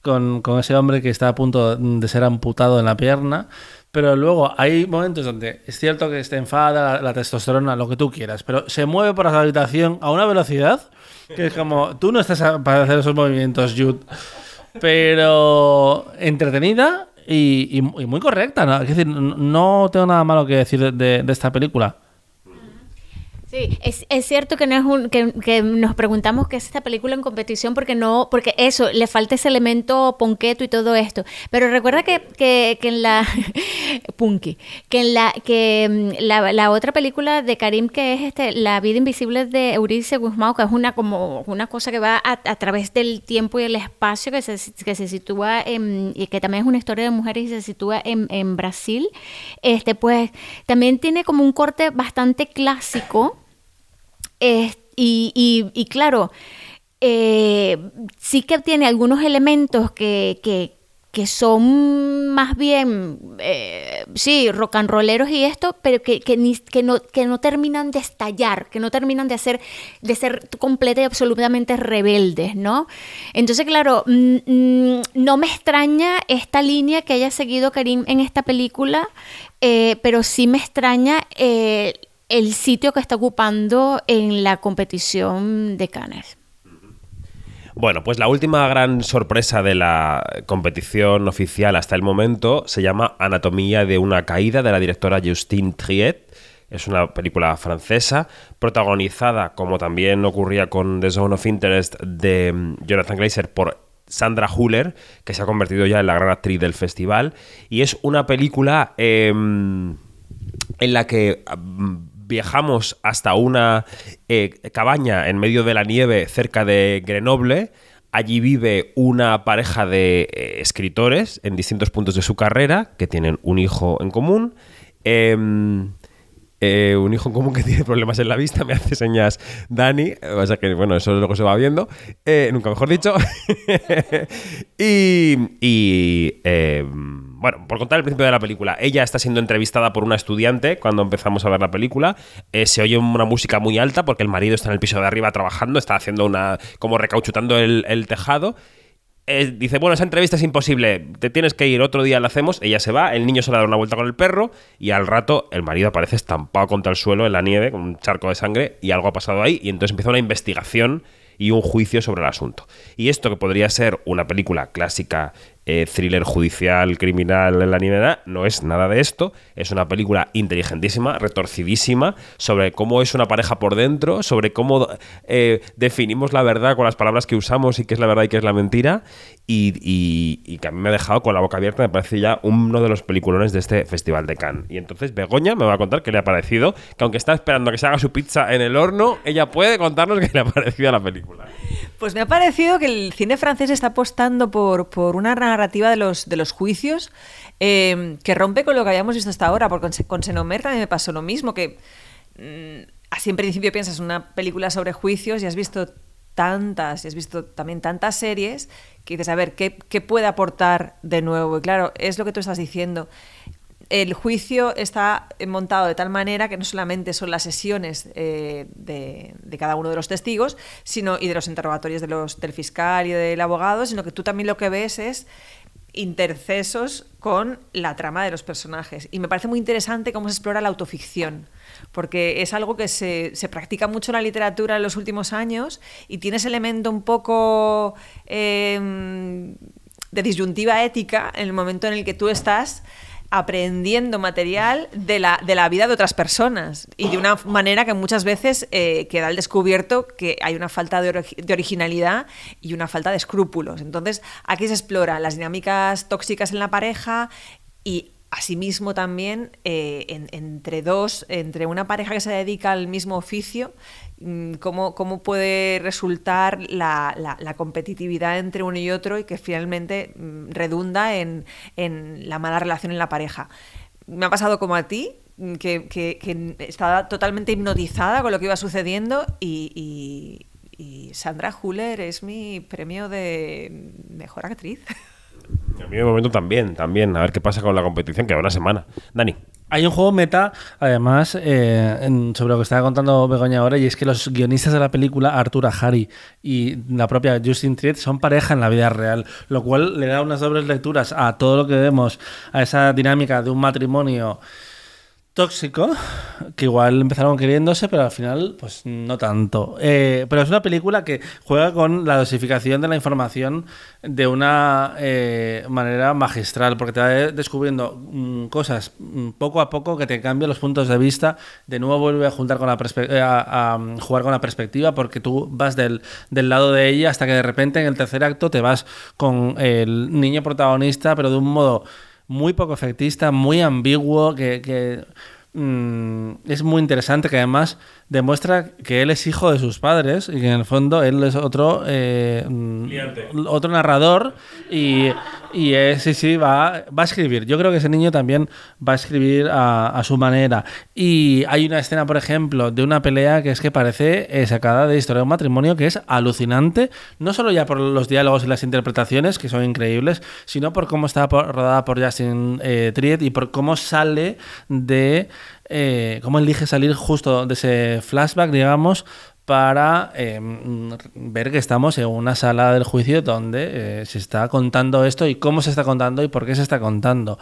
con, 0.04 0.44
con, 0.44 0.60
ese 0.60 0.76
hombre 0.76 1.02
que 1.02 1.10
está 1.10 1.30
a 1.30 1.34
punto 1.34 1.78
de 1.78 2.08
ser 2.08 2.24
amputado 2.24 2.78
en 2.78 2.86
la 2.86 2.96
pierna. 2.96 3.48
Pero 3.92 4.16
luego 4.16 4.54
hay 4.56 4.86
momentos 4.86 5.26
donde 5.26 5.64
es 5.66 5.80
cierto 5.80 6.12
que 6.12 6.20
está 6.20 6.38
enfada, 6.38 6.98
la, 6.98 7.02
la 7.02 7.14
testosterona, 7.14 7.76
lo 7.76 7.90
que 7.90 7.98
tú 7.98 8.12
quieras, 8.12 8.44
pero 8.44 8.70
se 8.70 8.86
mueve 8.86 9.16
por 9.16 9.26
la 9.26 9.40
habitación 9.40 9.98
a 10.02 10.12
una 10.12 10.28
velocidad 10.28 10.92
que 11.36 11.48
es 11.48 11.54
como, 11.54 11.98
tú 11.98 12.12
no 12.12 12.20
estás 12.20 12.42
para 12.64 12.84
hacer 12.84 13.00
esos 13.00 13.16
movimientos, 13.16 13.74
Jude 13.78 14.00
pero 14.80 16.12
entretenida 16.20 17.08
y, 17.28 17.82
muy 17.82 18.20
correcta. 18.20 18.66
¿no? 18.66 18.82
Es 18.82 18.90
decir, 18.90 19.08
no 19.08 19.90
tengo 19.92 20.06
nada 20.06 20.24
malo 20.24 20.46
que 20.46 20.58
decir 20.58 20.80
de, 20.80 20.92
de, 20.92 21.24
de 21.24 21.34
esta 21.34 21.52
película. 21.52 21.96
Sí, 23.50 23.80
es, 23.82 24.06
es 24.10 24.28
cierto 24.28 24.58
que 24.58 24.68
no 24.68 24.76
es 24.76 24.86
un, 24.86 25.10
que, 25.10 25.64
nos 25.64 25.96
preguntamos 25.96 26.48
qué 26.48 26.58
es 26.58 26.66
esta 26.66 26.82
película 26.82 27.16
en 27.16 27.22
competición 27.22 27.74
porque 27.74 27.96
no, 27.96 28.28
porque 28.30 28.54
eso, 28.60 28.92
le 28.92 29.08
falta 29.08 29.34
ese 29.34 29.48
elemento 29.48 30.18
ponqueto 30.20 30.64
y 30.64 30.68
todo 30.68 30.94
esto. 30.94 31.24
Pero 31.50 31.72
recuerda 31.72 32.04
que, 32.04 32.22
que, 32.38 32.78
que 32.80 32.90
en 32.90 33.02
la 33.02 33.28
punky, 34.18 34.60
que 34.88 35.02
en 35.02 35.16
la 35.16 35.34
que 35.44 36.14
mm, 36.20 36.24
la, 36.26 36.70
otra 36.70 36.92
película 36.92 37.42
de 37.42 37.58
Karim 37.58 37.90
que 37.90 38.14
es 38.14 38.22
este 38.22 38.52
La 38.52 38.80
vida 38.82 39.00
invisible 39.00 39.48
de 39.48 39.74
Euridice 39.74 40.18
Guzmán, 40.18 40.54
que 40.54 40.62
es 40.62 40.72
una 40.72 40.94
como 40.94 41.42
una 41.48 41.66
cosa 41.66 41.90
que 41.90 41.98
va 41.98 42.22
a, 42.24 42.34
a 42.34 42.56
través 42.58 42.94
del 42.94 43.24
tiempo 43.24 43.60
y 43.60 43.64
el 43.64 43.76
espacio 43.76 44.32
que 44.32 44.44
se, 44.44 44.58
que 44.86 44.94
se 44.94 45.08
sitúa 45.08 45.60
en, 45.60 46.14
y 46.16 46.28
que 46.28 46.40
también 46.40 46.66
es 46.66 46.68
una 46.68 46.78
historia 46.78 47.06
de 47.06 47.10
mujeres 47.10 47.46
y 47.46 47.48
se 47.48 47.64
sitúa 47.64 48.00
en, 48.06 48.28
en 48.30 48.56
Brasil, 48.58 49.10
este 49.64 49.96
pues 49.96 50.30
también 50.68 51.00
tiene 51.00 51.24
como 51.24 51.44
un 51.44 51.52
corte 51.52 51.90
bastante 51.90 52.46
clásico. 52.46 53.39
Y, 54.42 55.86
claro, 55.90 56.32
eh, 57.02 57.78
sí 58.20 58.44
que 58.44 58.60
tiene 58.60 58.88
algunos 58.88 59.24
elementos 59.24 59.92
que, 59.92 60.40
que- 60.44 60.78
son 61.28 62.30
más 62.30 62.56
bien, 62.56 63.20
eh, 63.40 64.06
sí, 64.16 64.52
rock 64.52 64.76
and 64.78 64.90
rolleros 64.90 65.30
y 65.30 65.44
esto, 65.44 65.76
pero 65.82 66.02
que, 66.02 66.22
que, 66.22 66.38
ni- 66.38 66.56
que 66.56 66.82
no, 66.82 67.02
que 67.02 67.26
no 67.26 67.40
terminan 67.42 67.92
de 67.92 68.00
estallar, 68.00 68.70
que 68.70 68.80
no 68.80 68.90
terminan 68.90 69.28
de, 69.28 69.36
hacer, 69.36 69.60
de 70.02 70.16
ser 70.16 70.50
completa 70.60 71.02
y 71.02 71.04
absolutamente 71.04 71.76
rebeldes, 71.76 72.56
¿no? 72.56 72.88
Entonces, 73.34 73.66
claro, 73.66 74.04
mm, 74.08 74.38
mm, 74.46 75.02
no 75.16 75.36
me 75.38 75.48
extraña 75.48 76.20
esta 76.30 76.62
línea 76.62 77.02
que 77.02 77.14
haya 77.14 77.32
seguido 77.32 77.72
Karim 77.74 78.06
en 78.08 78.22
esta 78.22 78.44
película, 78.44 79.10
eh, 79.62 79.98
pero 80.02 80.24
sí 80.24 80.48
me 80.48 80.58
extraña 80.58 81.28
el 82.30 82.54
sitio 82.54 82.94
que 82.94 83.00
está 83.00 83.16
ocupando 83.16 84.02
en 84.08 84.44
la 84.44 84.58
competición 84.58 85.78
de 85.78 85.88
Cannes. 85.88 86.38
Bueno, 87.76 88.04
pues 88.04 88.20
la 88.20 88.28
última 88.28 88.68
gran 88.68 89.04
sorpresa 89.04 89.64
de 89.64 89.74
la 89.74 90.24
competición 90.46 91.28
oficial 91.28 91.76
hasta 91.76 91.96
el 91.96 92.02
momento 92.02 92.64
se 92.68 92.82
llama 92.82 93.16
Anatomía 93.20 93.86
de 93.86 93.98
una 93.98 94.26
caída 94.26 94.62
de 94.62 94.72
la 94.72 94.80
directora 94.80 95.22
Justine 95.24 95.74
Triet. 95.74 96.36
Es 96.70 96.88
una 96.88 97.14
película 97.14 97.56
francesa 97.58 98.28
protagonizada, 98.60 99.54
como 99.54 99.78
también 99.78 100.24
ocurría 100.26 100.70
con 100.70 101.00
The 101.00 101.10
Zone 101.10 101.36
of 101.36 101.46
Interest 101.46 101.96
de 102.02 102.52
mm, 102.54 102.86
Jonathan 102.86 103.18
Glazer, 103.18 103.52
por 103.54 103.80
Sandra 104.08 104.50
Huller, 104.54 104.94
que 105.24 105.34
se 105.34 105.42
ha 105.42 105.46
convertido 105.46 105.86
ya 105.86 106.02
en 106.02 106.08
la 106.08 106.16
gran 106.16 106.30
actriz 106.30 106.60
del 106.60 106.74
festival. 106.74 107.34
Y 107.70 107.82
es 107.82 107.98
una 108.02 108.26
película 108.26 108.94
em, 108.98 109.96
en 110.80 110.94
la 110.94 111.08
que 111.08 111.44
mm, 111.58 112.19
viajamos 112.30 112.98
hasta 113.04 113.34
una 113.34 113.86
eh, 114.30 114.52
cabaña 114.72 115.28
en 115.28 115.40
medio 115.40 115.64
de 115.64 115.74
la 115.74 115.84
nieve 115.84 116.28
cerca 116.28 116.64
de 116.64 117.04
Grenoble. 117.06 117.74
Allí 118.12 118.40
vive 118.40 118.94
una 118.96 119.44
pareja 119.44 119.86
de 119.86 120.30
eh, 120.32 120.62
escritores 120.62 121.42
en 121.44 121.56
distintos 121.56 121.90
puntos 121.90 122.16
de 122.16 122.22
su 122.22 122.36
carrera 122.36 122.92
que 122.98 123.08
tienen 123.08 123.40
un 123.42 123.60
hijo 123.60 123.98
en 124.00 124.12
común. 124.12 124.56
Em, 125.04 125.94
eh, 126.62 126.96
un 126.98 127.14
hijo 127.14 127.30
en 127.30 127.34
común 127.34 127.54
que 127.54 127.64
tiene 127.70 127.84
problemas 127.84 128.20
en 128.20 128.30
la 128.30 128.36
vista, 128.36 128.64
me 128.64 128.74
hace 128.74 128.96
señas 128.96 129.40
Dani, 129.70 130.14
o 130.22 130.46
sea 130.46 130.58
que 130.58 130.74
bueno, 130.76 130.96
eso 130.96 131.14
luego 131.14 131.36
se 131.36 131.44
va 131.44 131.56
viendo, 131.56 131.88
nunca 132.52 132.70
mejor 132.70 132.90
dicho. 132.90 133.16
y, 134.78 135.36
y, 135.62 136.42
eh, 136.44 136.86
bueno, 137.40 137.66
por 137.68 137.78
contar 137.78 138.00
el 138.00 138.04
principio 138.04 138.26
de 138.26 138.32
la 138.32 138.40
película, 138.40 138.78
ella 138.82 139.02
está 139.02 139.18
siendo 139.18 139.40
entrevistada 139.40 139.94
por 139.94 140.04
una 140.04 140.16
estudiante 140.16 140.78
cuando 140.78 141.02
empezamos 141.02 141.46
a 141.46 141.50
ver 141.50 141.62
la 141.62 141.72
película, 141.72 142.18
Eh, 142.52 142.66
se 142.66 142.82
oye 142.82 142.98
una 142.98 143.26
música 143.26 143.60
muy 143.60 143.78
alta 143.78 144.04
porque 144.04 144.24
el 144.24 144.30
marido 144.30 144.56
está 144.56 144.70
en 144.70 144.74
el 144.74 144.80
piso 144.80 145.00
de 145.00 145.08
arriba 145.08 145.32
trabajando, 145.32 145.80
está 145.80 145.96
haciendo 145.96 146.26
una, 146.26 146.58
como 146.80 146.98
recauchutando 146.98 147.58
el, 147.58 148.06
tejado. 148.08 148.56
Eh, 149.28 149.54
dice, 149.58 149.78
bueno, 149.78 149.94
esa 149.94 150.04
entrevista 150.04 150.36
es 150.36 150.44
imposible, 150.44 151.08
te 151.20 151.30
tienes 151.30 151.54
que 151.54 151.68
ir, 151.68 151.82
otro 151.82 152.04
día 152.04 152.20
la 152.20 152.28
hacemos, 152.28 152.60
ella 152.62 152.80
se 152.80 152.92
va, 152.92 153.16
el 153.16 153.26
niño 153.26 153.42
se 153.42 153.52
le 153.52 153.58
da 153.58 153.64
una 153.64 153.78
vuelta 153.78 153.96
con 153.96 154.08
el 154.08 154.16
perro 154.16 154.52
y 154.80 154.92
al 154.92 155.08
rato 155.08 155.48
el 155.52 155.64
marido 155.64 155.90
aparece 155.90 156.16
estampado 156.16 156.68
contra 156.68 156.90
el 156.90 156.96
suelo 156.96 157.26
en 157.26 157.34
la 157.34 157.42
nieve 157.42 157.72
con 157.72 157.82
un 157.82 157.98
charco 157.98 158.30
de 158.30 158.36
sangre 158.36 158.78
y 158.82 158.92
algo 158.92 159.08
ha 159.08 159.14
pasado 159.14 159.44
ahí 159.44 159.60
y 159.62 159.70
entonces 159.70 159.92
empieza 159.92 160.10
una 160.10 160.20
investigación 160.20 161.04
y 161.40 161.52
un 161.52 161.62
juicio 161.62 162.02
sobre 162.04 162.22
el 162.22 162.28
asunto. 162.28 162.68
Y 162.98 163.10
esto 163.10 163.32
que 163.32 163.38
podría 163.38 163.70
ser 163.70 164.00
una 164.06 164.28
película 164.28 164.72
clásica, 164.72 165.34
eh, 165.72 165.86
thriller 165.86 166.24
judicial, 166.24 166.98
criminal 166.98 167.62
en 167.62 167.70
la 167.70 167.78
nieve, 167.78 168.18
no 168.26 168.48
es 168.48 168.64
nada 168.64 168.88
de 168.88 169.00
esto, 169.00 169.34
es 169.56 169.70
una 169.70 169.88
película 169.88 170.30
inteligentísima, 170.34 171.20
retorcidísima, 171.20 172.16
sobre 172.38 172.72
cómo 172.72 173.04
es 173.04 173.14
una 173.14 173.28
pareja 173.28 173.60
por 173.60 173.76
dentro, 173.76 174.24
sobre 174.24 174.52
cómo 174.52 174.88
eh, 175.28 175.62
definimos 175.76 176.34
la 176.34 176.42
verdad 176.42 176.76
con 176.76 176.86
las 176.86 176.96
palabras 176.96 177.28
que 177.28 177.36
usamos 177.36 177.78
y 177.78 177.86
qué 177.86 177.94
es 177.94 178.00
la 178.00 178.08
verdad 178.08 178.24
y 178.24 178.30
qué 178.30 178.38
es 178.38 178.44
la 178.44 178.52
mentira, 178.52 179.04
y, 179.46 180.58
que 180.58 180.68
a 180.68 180.72
mí 180.72 180.80
me 180.80 180.90
ha 180.90 180.92
dejado 180.92 181.22
con 181.22 181.36
la 181.36 181.40
boca 181.40 181.58
abierta, 181.58 181.84
me 181.84 181.90
parece 181.90 182.20
ya 182.20 182.40
uno 182.42 182.82
de 182.82 182.90
los 182.90 183.04
peliculones 183.04 183.52
de 183.52 183.60
este 183.60 183.86
Festival 183.86 184.26
de 184.26 184.36
Cannes. 184.38 184.66
Y 184.70 184.78
entonces 184.78 185.14
Begoña 185.14 185.54
me 185.54 185.66
va 185.66 185.74
a 185.74 185.78
contar 185.78 186.02
qué 186.02 186.12
le 186.12 186.18
ha 186.18 186.24
parecido, 186.24 186.74
que 186.74 187.04
aunque 187.04 187.18
está 187.18 187.34
esperando 187.34 187.70
que 187.70 187.78
se 187.78 187.86
haga 187.86 188.00
su 188.00 188.12
pizza 188.12 188.54
en 188.54 188.62
el 188.62 188.76
horno, 188.76 189.20
ella 189.24 189.52
puede 189.52 189.78
contarnos 189.78 190.20
qué 190.20 190.32
le 190.34 190.40
ha 190.40 190.46
parecido 190.46 190.90
a 190.90 190.94
la 190.94 191.00
película. 191.00 191.46
Pues 192.00 192.16
me 192.16 192.22
ha 192.22 192.26
parecido 192.26 192.80
que 192.80 192.86
el 192.86 193.14
cine 193.14 193.38
francés 193.38 193.70
está 193.70 193.88
apostando 193.88 194.50
por, 194.50 194.90
por 194.90 195.16
una 195.16 195.36
narrativa 195.60 195.90
de 195.90 195.96
los, 195.96 196.28
de 196.28 196.36
los 196.36 196.52
juicios 196.52 197.12
eh, 197.60 198.18
que 198.24 198.36
rompe 198.36 198.64
con 198.64 198.76
lo 198.76 198.84
que 198.84 198.90
habíamos 198.90 199.16
visto 199.16 199.30
hasta 199.30 199.48
ahora, 199.48 199.70
porque 199.70 199.90
con, 199.90 200.06
con 200.08 200.24
Senomer 200.24 200.62
también 200.62 200.82
me 200.82 200.88
pasó 200.88 201.12
lo 201.12 201.22
mismo, 201.22 201.54
que 201.54 201.78
mm, 202.38 202.90
así 203.12 203.30
en 203.30 203.36
principio 203.36 203.72
piensas 203.72 204.00
en 204.00 204.06
una 204.06 204.34
película 204.34 204.70
sobre 204.70 204.94
juicios 204.94 205.44
y 205.44 205.46
has 205.46 205.56
visto 205.56 205.94
tantas, 206.36 207.04
y 207.04 207.10
has 207.10 207.16
visto 207.16 207.44
también 207.44 207.82
tantas 207.82 208.16
series, 208.16 208.70
que 209.04 209.16
dices, 209.16 209.28
a 209.28 209.36
ver, 209.36 209.56
¿qué, 209.56 209.78
qué 209.90 210.00
puede 210.00 210.26
aportar 210.26 210.98
de 211.02 211.22
nuevo? 211.22 211.58
Y 211.58 211.62
claro, 211.62 211.92
es 211.96 212.18
lo 212.18 212.24
que 212.24 212.32
tú 212.32 212.40
estás 212.40 212.58
diciendo 212.58 213.10
el 213.90 214.14
juicio 214.14 214.76
está 214.76 215.28
montado 215.48 215.88
de 215.88 215.96
tal 215.96 216.10
manera 216.10 216.48
que 216.48 216.58
no 216.58 216.64
solamente 216.64 217.14
son 217.14 217.32
las 217.32 217.44
sesiones 217.44 218.10
eh, 218.14 218.68
de, 218.76 219.58
cada 219.58 219.76
uno 219.76 219.90
de 219.90 219.96
los 219.96 220.08
testigos 220.08 220.58
sino 220.84 221.18
y 221.20 221.28
de 221.28 221.34
los 221.34 221.48
interrogatorios 221.48 222.02
del 222.02 222.54
fiscal 222.54 223.08
y 223.08 223.12
del 223.12 223.42
abogado, 223.42 223.86
sino 223.86 224.04
que 224.04 224.12
tú 224.12 224.24
también 224.24 224.48
lo 224.48 224.58
que 224.58 224.70
ves 224.70 225.00
es 225.00 225.28
intercesos 225.94 227.08
con 227.20 227.60
la 227.74 227.96
trama 227.96 228.24
de 228.24 228.30
los 228.30 228.44
personajes. 228.44 229.08
Y 229.12 229.20
me 229.20 229.28
parece 229.28 229.48
muy 229.48 229.58
interesante 229.58 230.14
cómo 230.14 230.30
se 230.30 230.34
explora 230.34 230.62
la 230.62 230.70
autoficción, 230.70 231.48
porque 231.92 232.44
es 232.44 232.54
algo 232.54 232.78
que 232.78 232.88
se, 232.88 233.32
se 233.34 233.50
practica 233.50 233.88
mucho 233.88 234.12
en 234.12 234.14
la 234.14 234.22
literatura 234.22 234.76
en 234.76 234.84
los 234.84 234.96
últimos 234.98 235.34
años 235.34 235.82
y 236.08 236.20
tiene 236.20 236.38
ese 236.38 236.48
elemento 236.48 236.92
un 236.92 237.02
poco 237.02 237.96
eh, 238.28 239.56
de 240.12 240.24
disyuntiva 240.24 240.84
ética 240.84 241.32
en 241.36 241.48
el 241.48 241.54
momento 241.54 241.88
en 241.88 241.94
el 241.94 242.06
que 242.06 242.14
tú 242.14 242.30
estás 242.30 242.84
aprendiendo 243.32 244.18
material 244.18 244.90
de 244.92 245.20
la, 245.20 245.40
de 245.46 245.54
la 245.56 245.70
vida 245.70 245.88
de 245.88 245.94
otras 245.94 246.14
personas 246.14 246.88
y 246.98 247.10
de 247.10 247.18
una 247.18 247.36
manera 247.46 247.86
que 247.86 247.94
muchas 247.94 248.24
veces 248.24 248.68
eh, 248.72 249.08
queda 249.08 249.28
al 249.28 249.36
descubierto 249.36 250.08
que 250.08 250.38
hay 250.42 250.56
una 250.56 250.68
falta 250.70 251.02
de, 251.02 251.14
ori- 251.14 251.36
de 251.36 251.54
originalidad 251.54 252.26
y 252.60 252.74
una 252.74 252.88
falta 252.88 253.12
de 253.12 253.18
escrúpulos. 253.18 253.82
Entonces, 253.82 254.22
aquí 254.46 254.68
se 254.68 254.74
exploran 254.74 255.22
las 255.22 255.36
dinámicas 255.36 256.10
tóxicas 256.10 256.52
en 256.52 256.60
la 256.60 256.72
pareja 256.72 257.30
y 257.84 258.12
asimismo 258.32 258.94
también 258.94 259.58
eh, 259.64 260.06
en- 260.10 260.28
entre 260.32 260.82
dos, 260.82 261.26
entre 261.30 261.66
una 261.66 261.88
pareja 261.88 262.14
que 262.14 262.22
se 262.22 262.32
dedica 262.32 262.72
al 262.72 262.88
mismo 262.88 263.16
oficio, 263.16 263.74
cómo, 264.60 264.96
cómo 264.96 265.24
puede 265.24 265.80
resultar 265.80 266.60
la, 266.70 267.14
la- 267.18 267.38
la 267.40 267.54
competitividad 267.56 268.38
entre 268.40 268.64
uno 268.64 268.78
y 268.78 268.92
otro 268.92 269.18
y 269.18 269.24
que 269.24 269.38
finalmente 269.38 270.14
mm, 270.16 270.50
redunda 270.52 271.16
en, 271.16 271.46
en 271.78 272.28
la 272.30 272.40
mala 272.40 272.60
relación 272.60 272.92
en 272.92 272.98
la 273.00 273.10
pareja. 273.10 273.50
Me 274.08 274.26
ha 274.26 274.30
pasado 274.30 274.60
como 274.60 274.76
a 274.76 274.84
ti, 274.88 275.12
mm, 275.38 275.54
que, 275.56 275.88
que- 275.88 276.18
que 276.22 276.56
estaba 276.68 277.08
totalmente 277.08 277.52
hipnotizada 277.54 278.22
con 278.22 278.32
lo 278.32 278.40
que 278.40 278.46
iba 278.46 278.56
sucediendo 278.58 279.26
y, 279.40 279.72
y- 279.76 280.46
y 280.82 281.14
Sandra 281.14 281.54
Huller 281.62 282.00
es 282.02 282.24
mi 282.24 282.60
premio 282.62 283.10
de 283.10 283.92
mejor 284.10 284.46
actriz. 284.46 284.80
A 285.84 285.88
mí 285.88 285.98
de 285.98 286.04
momento 286.04 286.30
también, 286.30 286.76
también. 286.76 287.16
A 287.16 287.22
ver 287.22 287.32
qué 287.32 287.42
pasa 287.42 287.62
con 287.62 287.74
la 287.76 287.82
competición, 287.82 288.28
que 288.28 288.36
una 288.36 288.50
semana. 288.50 288.86
Dani. 289.14 289.36
Hay 289.72 289.86
un 289.86 289.92
juego 289.92 290.12
meta, 290.12 290.52
además, 290.80 291.36
eh, 291.40 291.98
en- 292.02 292.36
sobre 292.36 292.54
lo 292.54 292.58
que 292.58 292.64
estaba 292.64 292.82
contando 292.82 293.28
Begoña 293.28 293.60
ahora, 293.60 293.78
y 293.78 293.86
es 293.86 293.96
que 293.96 294.04
los 294.04 294.30
guionistas 294.30 294.74
de 294.74 294.80
la 294.80 294.90
película, 294.90 295.40
Arthur 295.40 295.68
Ahari 295.68 296.10
y 296.42 296.78
la 296.92 297.06
propia 297.08 297.40
Justin 297.44 297.76
Triet, 297.76 297.96
son 297.98 298.18
pareja 298.20 298.56
en 298.56 298.62
la 298.62 298.70
vida 298.70 298.90
real, 298.90 299.26
lo 299.48 299.62
cual 299.64 300.00
le 300.00 300.08
da 300.08 300.24
unas 300.24 300.40
dobles 300.40 300.66
lecturas 300.66 301.14
a 301.16 301.38
todo 301.38 301.56
lo 301.58 301.68
que 301.68 301.76
vemos, 301.76 302.20
a 302.52 302.64
esa 302.64 302.94
dinámica 302.94 303.44
de 303.44 303.52
un 303.52 303.60
matrimonio 303.60 304.40
tóxico, 305.34 305.90
que 306.56 306.66
igual 306.66 307.02
empezaron 307.02 307.38
queriéndose, 307.38 307.88
pero 307.88 308.04
al 308.04 308.12
final, 308.12 308.58
pues 308.60 308.82
no 308.86 309.18
tanto. 309.18 309.78
Eh, 309.80 310.26
pero 310.30 310.42
es 310.42 310.50
una 310.50 310.62
película 310.62 311.04
que 311.04 311.22
juega 311.46 311.74
con 311.74 312.06
la 312.06 312.18
dosificación 312.18 312.82
de 312.82 312.88
la 312.88 312.96
información 312.96 313.66
de 314.02 314.28
una 314.28 314.96
eh, 314.98 315.66
manera 315.70 316.14
magistral, 316.14 316.78
porque 316.78 316.94
te 316.94 317.00
va 317.00 317.08
descubriendo 317.08 317.96
mm, 317.96 318.48
cosas 318.48 318.94
mm, 319.00 319.30
poco 319.38 319.62
a 319.62 319.70
poco 319.70 319.98
que 319.98 320.08
te 320.08 320.20
cambian 320.20 320.50
los 320.50 320.60
puntos 320.60 320.88
de 320.88 320.98
vista. 320.98 321.38
De 321.68 321.80
nuevo 321.80 322.00
vuelve 322.00 322.28
a, 322.28 322.32
juntar 322.32 322.58
con 322.58 322.68
la 322.68 322.78
eh, 322.98 323.22
a, 323.22 323.76
a, 323.76 323.80
jugar 324.02 324.24
con 324.24 324.32
la 324.32 324.42
perspectiva, 324.42 324.94
porque 324.94 325.20
tú 325.20 325.48
vas 325.52 325.76
del, 325.76 326.02
del 326.32 326.50
lado 326.50 326.74
de 326.74 326.90
ella 326.90 327.12
hasta 327.12 327.26
que 327.26 327.34
de 327.34 327.44
repente 327.44 327.80
en 327.80 327.88
el 327.88 327.96
tercer 327.96 328.24
acto 328.24 328.50
te 328.50 328.62
vas 328.62 328.86
con 329.16 329.56
el 329.60 330.20
niño 330.20 330.44
protagonista, 330.44 331.16
pero 331.16 331.30
de 331.30 331.38
un 331.38 331.46
modo 331.46 331.84
muy 332.30 332.54
poco 332.54 332.74
efectista, 332.74 333.32
muy 333.32 333.60
ambiguo, 333.60 334.36
que, 334.36 334.62
que 334.62 335.04
mm, 335.60 336.48
es 336.48 336.62
muy 336.62 336.80
interesante, 336.80 337.28
que 337.28 337.38
además 337.38 337.80
demuestra 338.08 338.70
que 338.84 339.02
él 339.02 339.10
es 339.10 339.26
hijo 339.26 339.52
de 339.52 339.58
sus 339.58 339.80
padres 339.80 340.30
y 340.30 340.40
que 340.40 340.48
en 340.48 340.60
el 340.60 340.66
fondo 340.66 341.02
él 341.04 341.24
es 341.24 341.36
otro 341.36 341.84
eh, 341.88 342.46
otro 343.48 343.72
narrador 343.72 344.36
y, 344.70 345.10
y 345.54 345.74
es, 345.74 346.04
sí, 346.04 346.14
sí, 346.14 346.38
va, 346.38 346.86
va 346.98 347.04
a 347.04 347.06
escribir. 347.06 347.46
Yo 347.46 347.58
creo 347.58 347.72
que 347.72 347.78
ese 347.78 347.90
niño 347.90 348.12
también 348.12 348.50
va 348.86 348.94
a 348.94 348.96
escribir 348.96 349.50
a, 349.52 350.02
su 350.04 350.18
manera. 350.18 350.66
Y 350.96 351.44
hay 351.48 351.66
una 351.66 351.80
escena, 351.80 352.06
por 352.06 352.18
ejemplo, 352.18 352.72
de 352.72 352.84
una 352.84 353.02
pelea 353.02 353.42
que 353.44 353.52
es 353.52 353.62
que 353.62 353.72
parece 353.72 354.28
eh, 354.30 354.46
sacada 354.48 354.88
de 354.88 354.98
Historia 354.98 355.20
de 355.20 355.24
un 355.24 355.30
matrimonio, 355.30 355.76
que 355.76 355.88
es 355.88 356.00
alucinante, 356.08 356.90
no 357.20 357.34
solo 357.34 357.52
ya 357.52 357.66
por 357.66 357.80
los 357.80 358.08
diálogos 358.08 358.44
y 358.44 358.48
las 358.48 358.64
interpretaciones, 358.64 359.40
que 359.40 359.50
son 359.50 359.64
increíbles, 359.64 360.22
sino 360.46 360.74
por 360.74 360.88
cómo 360.88 361.06
está 361.06 361.28
por, 361.30 361.54
rodada 361.54 361.86
por 361.86 362.04
Justin 362.04 362.60
eh, 362.64 362.92
Triet 362.94 363.22
y 363.22 363.30
por 363.30 363.52
cómo 363.52 363.76
sale 363.76 364.38
de... 364.68 365.30
Eh, 365.72 366.20
cómo 366.24 366.40
elige 366.40 366.66
salir 366.66 366.96
justo 366.96 367.46
de 367.46 367.54
ese 367.54 368.02
flashback, 368.02 368.50
digamos, 368.50 369.06
para 369.50 370.12
eh, 370.14 370.40
ver 371.16 371.50
que 371.50 371.58
estamos 371.58 371.98
en 371.98 372.06
una 372.06 372.36
sala 372.36 372.72
del 372.72 372.84
juicio 372.84 373.24
donde 373.24 374.02
eh, 374.02 374.06
se 374.06 374.20
está 374.20 374.48
contando 374.48 375.06
esto 375.06 375.26
y 375.26 375.34
cómo 375.34 375.64
se 375.64 375.72
está 375.72 375.84
contando 375.84 376.22
y 376.22 376.28
por 376.28 376.46
qué 376.46 376.54
se 376.54 376.62
está 376.62 376.80
contando. 376.80 377.40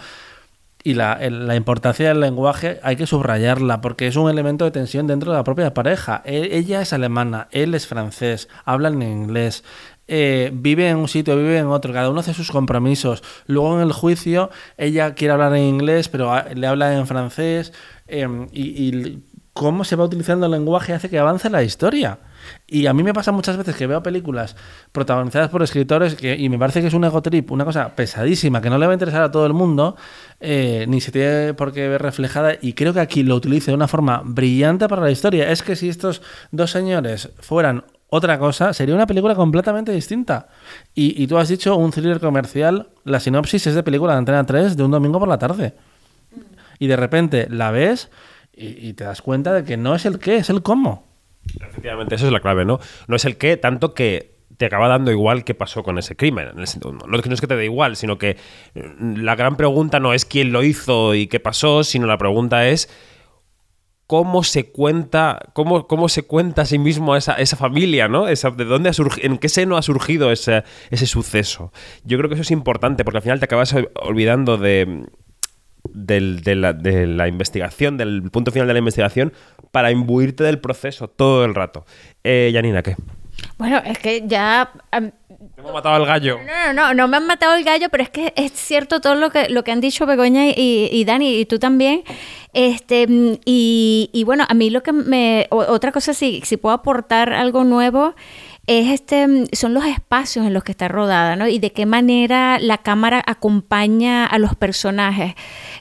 Y 0.82 0.94
la, 0.94 1.20
la, 1.30 1.58
importancia 1.58 2.08
del 2.08 2.22
lenguaje 2.22 2.80
hay 2.82 2.96
que 2.96 3.08
subrayarla 3.08 3.82
porque 3.82 4.08
es 4.08 4.16
un 4.16 4.30
elemento 4.30 4.64
de 4.64 4.72
tensión 4.72 5.06
dentro 5.06 5.34
de 5.34 5.38
la 5.38 5.44
propia 5.44 5.74
pareja. 5.74 6.22
E, 6.24 6.58
ella 6.58 6.82
es 6.82 6.94
alemana, 6.94 7.50
él 7.52 7.76
es 7.76 7.88
francés, 7.88 8.48
hablan 8.64 9.02
en 9.02 9.12
inglés. 9.12 9.66
Eh, 10.08 10.52
vive 10.54 10.88
en 10.88 10.96
un 10.96 11.10
sitio, 11.10 11.36
vive 11.36 11.58
en 11.58 11.68
otro, 11.68 11.92
cada 11.92 12.10
uno 12.10 12.22
hace 12.22 12.34
sus 12.34 12.52
compromisos. 12.52 13.22
Luego 13.48 13.76
en 13.76 13.86
el 13.86 13.92
juicio 13.92 14.50
ella 14.78 15.14
quiere 15.14 15.34
hablar 15.34 15.54
en 15.58 15.64
inglés, 15.64 16.08
pero 16.08 16.32
le 16.56 16.68
habla 16.68 16.94
en 16.94 17.06
francés. 17.06 17.74
Eh, 18.08 18.48
y, 18.54 18.62
y, 18.62 19.24
cómo 19.58 19.84
se 19.84 19.96
va 19.96 20.06
utilizando 20.06 20.46
el 20.46 20.52
lenguaje 20.52 20.94
hace 20.94 21.10
que 21.10 21.18
avance 21.18 21.50
la 21.50 21.64
historia. 21.64 22.20
Y 22.68 22.86
a 22.86 22.94
mí 22.94 23.02
me 23.04 23.14
pasa 23.14 23.32
muchas 23.32 23.58
veces 23.58 23.76
que 23.76 23.88
veo 23.88 24.04
películas 24.04 24.56
protagonizadas 24.92 25.50
por 25.50 25.64
escritores 25.64 26.16
y 26.22 26.48
me 26.50 26.60
parece 26.60 26.82
que 26.82 26.88
es 26.88 26.94
un 26.94 27.04
ego 27.04 27.22
trip, 27.22 27.52
una 27.52 27.66
cosa 27.66 27.96
pesadísima, 27.96 28.62
que 28.62 28.70
no 28.70 28.78
le 28.78 28.86
va 28.86 28.94
a 28.94 28.96
interesar 28.96 29.24
a 29.24 29.32
todo 29.32 29.46
el 29.48 29.54
mundo, 29.54 29.96
eh, 30.40 30.86
ni 30.88 31.02
se 31.02 31.12
tiene 31.12 31.54
por 31.56 31.74
qué 31.74 31.88
ver 31.90 32.02
reflejada. 32.02 32.54
Y 32.62 32.74
creo 32.74 32.94
que 32.94 33.00
aquí 33.00 33.24
lo 33.24 33.36
utilice 33.36 33.72
de 33.72 33.76
una 33.76 33.88
forma 33.88 34.22
brillante 34.24 34.88
para 34.88 35.02
la 35.02 35.12
historia. 35.12 35.52
Es 35.52 35.64
que 35.64 35.76
si 35.76 35.90
estos 35.90 36.22
dos 36.52 36.70
señores 36.72 37.30
fueran 37.40 37.84
otra 38.10 38.38
cosa, 38.38 38.74
sería 38.74 38.94
una 38.96 39.08
película 39.08 39.34
completamente 39.34 39.92
distinta. 39.92 40.50
Y, 40.94 41.22
y 41.22 41.28
tú 41.28 41.38
has 41.38 41.50
dicho 41.50 41.76
un 41.76 41.92
thriller 41.92 42.20
comercial, 42.20 42.90
la 43.04 43.20
sinopsis 43.20 43.66
es 43.68 43.76
de 43.76 43.84
película 43.84 44.14
de 44.14 44.20
Antena 44.20 44.46
3 44.46 44.78
de 44.78 44.84
un 44.84 44.92
domingo 44.92 45.20
por 45.20 45.28
la 45.28 45.40
tarde. 45.40 45.74
Y 46.80 46.86
de 46.86 46.96
repente 46.96 47.48
la 47.50 47.72
ves 47.72 48.10
y, 48.58 48.94
te 48.94 49.04
das 49.04 49.22
cuenta 49.22 49.54
de 49.54 49.64
que 49.64 49.78
no 49.78 49.94
es 49.94 50.06
el 50.06 50.20
qué, 50.20 50.38
es 50.38 50.50
el 50.50 50.64
cómo. 50.64 51.06
Efectivamente, 51.62 52.16
eso 52.16 52.26
es 52.26 52.32
la 52.32 52.40
clave, 52.40 52.66
¿no? 52.66 52.80
No 53.08 53.16
es 53.16 53.26
el 53.26 53.38
qué, 53.38 53.56
tanto 53.56 53.94
que 53.94 54.36
te 54.58 54.66
acaba 54.66 54.88
dando 54.88 55.12
igual 55.12 55.44
qué 55.44 55.54
pasó 55.54 55.84
con 55.84 56.00
ese 56.00 56.16
crimen. 56.16 56.50
No 56.56 56.64
es 56.64 57.42
que 57.42 57.48
te 57.48 57.56
dé 57.56 57.66
igual, 57.66 57.96
sino 57.96 58.18
que 58.18 58.38
la 59.00 59.36
gran 59.36 59.56
pregunta 59.56 60.00
no 60.00 60.14
es 60.14 60.26
quién 60.26 60.52
lo 60.52 60.64
hizo 60.64 61.14
y 61.14 61.28
qué 61.28 61.40
pasó, 61.40 61.84
sino 61.84 62.08
la 62.08 62.18
pregunta 62.18 62.68
es 62.68 62.90
cómo 64.08 64.44
se 64.44 64.72
cuenta, 64.72 65.52
cómo, 65.54 65.86
cómo 65.86 66.10
se 66.10 66.24
cuenta 66.24 66.64
a 66.64 66.66
sí 66.66 66.80
mismo 66.80 67.16
esa, 67.16 67.34
esa 67.34 67.58
familia, 67.58 68.08
¿no? 68.08 68.28
Esa, 68.28 68.50
¿De 68.50 68.66
dónde 68.66 68.90
ha 68.90 68.94
en 69.22 69.38
qué 69.38 69.50
seno 69.50 69.78
ha 69.78 69.82
surgido 69.82 70.32
ese, 70.32 70.64
ese 70.90 71.06
suceso? 71.06 71.72
Yo 72.04 72.18
creo 72.18 72.30
que 72.30 72.36
eso 72.36 72.42
es 72.42 72.52
importante, 72.52 73.04
porque 73.04 73.18
al 73.18 73.24
final 73.24 73.40
te 73.40 73.46
acabas 73.46 73.76
olvidando 74.02 74.58
de 74.58 75.06
del, 75.98 76.42
de, 76.42 76.56
la, 76.56 76.74
de, 76.74 77.08
la, 77.08 77.28
investigación, 77.28 77.98
del 77.98 78.30
punto 78.32 78.52
final 78.52 78.68
de 78.68 78.74
la 78.74 78.80
investigación, 78.80 79.34
para 79.72 79.92
imbuirte 79.92 80.44
del 80.44 80.60
proceso 80.60 81.08
todo 81.08 81.44
el 81.44 81.56
rato. 81.56 81.86
Eh, 82.24 82.52
Janina, 82.54 82.84
¿qué? 82.84 82.96
Bueno, 83.58 83.82
es 83.86 83.98
que 84.00 84.24
ya... 84.26 84.72
Um, 84.98 85.12
¿Te 85.56 85.62
hemos 85.62 85.74
matado 85.74 85.96
al 85.96 86.06
gallo? 86.06 86.40
No, 86.40 86.74
no, 86.74 86.74
no, 86.74 86.94
no 86.94 87.08
me 87.08 87.18
han 87.18 87.28
matado 87.28 87.56
el 87.56 87.64
gallo, 87.64 87.90
pero 87.90 88.04
es 88.04 88.10
que 88.10 88.34
es 88.36 88.52
cierto 88.54 89.02
todo 89.02 89.16
lo 89.16 89.30
que, 89.30 89.50
lo 89.50 89.64
que 89.64 89.72
han 89.72 89.82
dicho 89.82 90.06
Begoña 90.06 90.48
y, 90.48 90.90
y 90.92 91.06
Dani, 91.06 91.40
y 91.40 91.46
tú 91.46 91.60
también. 91.60 92.04
Este, 92.54 93.06
y, 93.46 94.10
y, 94.14 94.24
bueno, 94.24 94.46
a 94.48 94.54
mí 94.54 94.70
lo 94.70 94.82
que 94.82 94.92
me... 94.92 95.48
Otra 95.50 95.92
cosa, 95.92 96.14
si, 96.14 96.42
si 96.44 96.58
puedo 96.58 96.74
aportar 96.74 97.34
algo 97.34 97.64
nuevo 97.64 98.16
es 98.68 98.92
este, 98.92 99.48
son 99.54 99.74
los 99.74 99.86
espacios 99.86 100.46
en 100.46 100.54
los 100.54 100.64
que 100.64 100.74
está 100.74 100.90
rodada, 100.90 101.38
¿no? 101.38 101.48
Y 101.48 101.58
de 101.60 101.72
qué 101.72 101.86
manera 101.86 102.60
la 102.60 102.78
cámara 102.78 103.24
acompaña 103.26 104.26
a 104.26 104.38
los 104.40 104.56
personajes. 104.56 105.36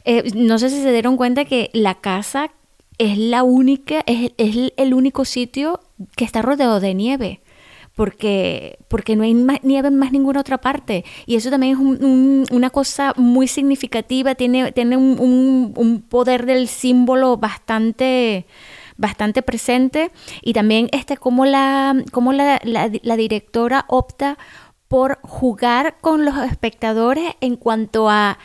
Eh, 0.04 0.30
no 0.36 0.58
sé 0.58 0.70
si 0.70 0.80
se 0.80 0.92
dieron 0.92 1.16
cuenta 1.16 1.44
que 1.44 1.68
la 1.72 1.96
casa 1.96 2.52
es 2.98 3.18
la 3.18 3.42
única, 3.42 4.02
es, 4.06 4.32
es 4.38 4.72
el 4.76 4.94
único 4.94 5.24
sitio 5.24 5.80
que 6.16 6.24
está 6.24 6.42
rodeado 6.42 6.78
de 6.78 6.94
nieve. 6.94 7.40
Porque, 7.96 8.78
porque 8.88 9.16
no 9.16 9.24
hay 9.24 9.32
más, 9.32 9.60
nieve 9.62 9.88
en 9.88 9.96
más 9.96 10.12
ninguna 10.12 10.40
otra 10.40 10.58
parte. 10.58 11.02
Y 11.24 11.36
eso 11.36 11.48
también 11.48 11.72
es 11.72 11.78
un, 11.78 12.04
un, 12.04 12.46
una 12.50 12.68
cosa 12.68 13.14
muy 13.16 13.48
significativa, 13.48 14.34
tiene, 14.34 14.70
tiene 14.72 14.98
un, 14.98 15.72
un 15.74 16.02
poder 16.02 16.44
del 16.44 16.68
símbolo 16.68 17.38
bastante, 17.38 18.44
bastante 18.96 19.42
presente 19.42 20.10
y 20.42 20.52
también 20.52 20.88
este 20.92 21.16
cómo 21.16 21.44
la, 21.46 21.94
cómo 22.12 22.32
la, 22.32 22.60
la, 22.64 22.90
la 23.02 23.16
directora 23.16 23.84
opta 23.88 24.38
por 24.88 25.18
jugar 25.22 25.96
con 26.00 26.24
los 26.24 26.36
espectadores 26.38 27.34
en 27.40 27.56
cuanto 27.56 28.08
a 28.08 28.38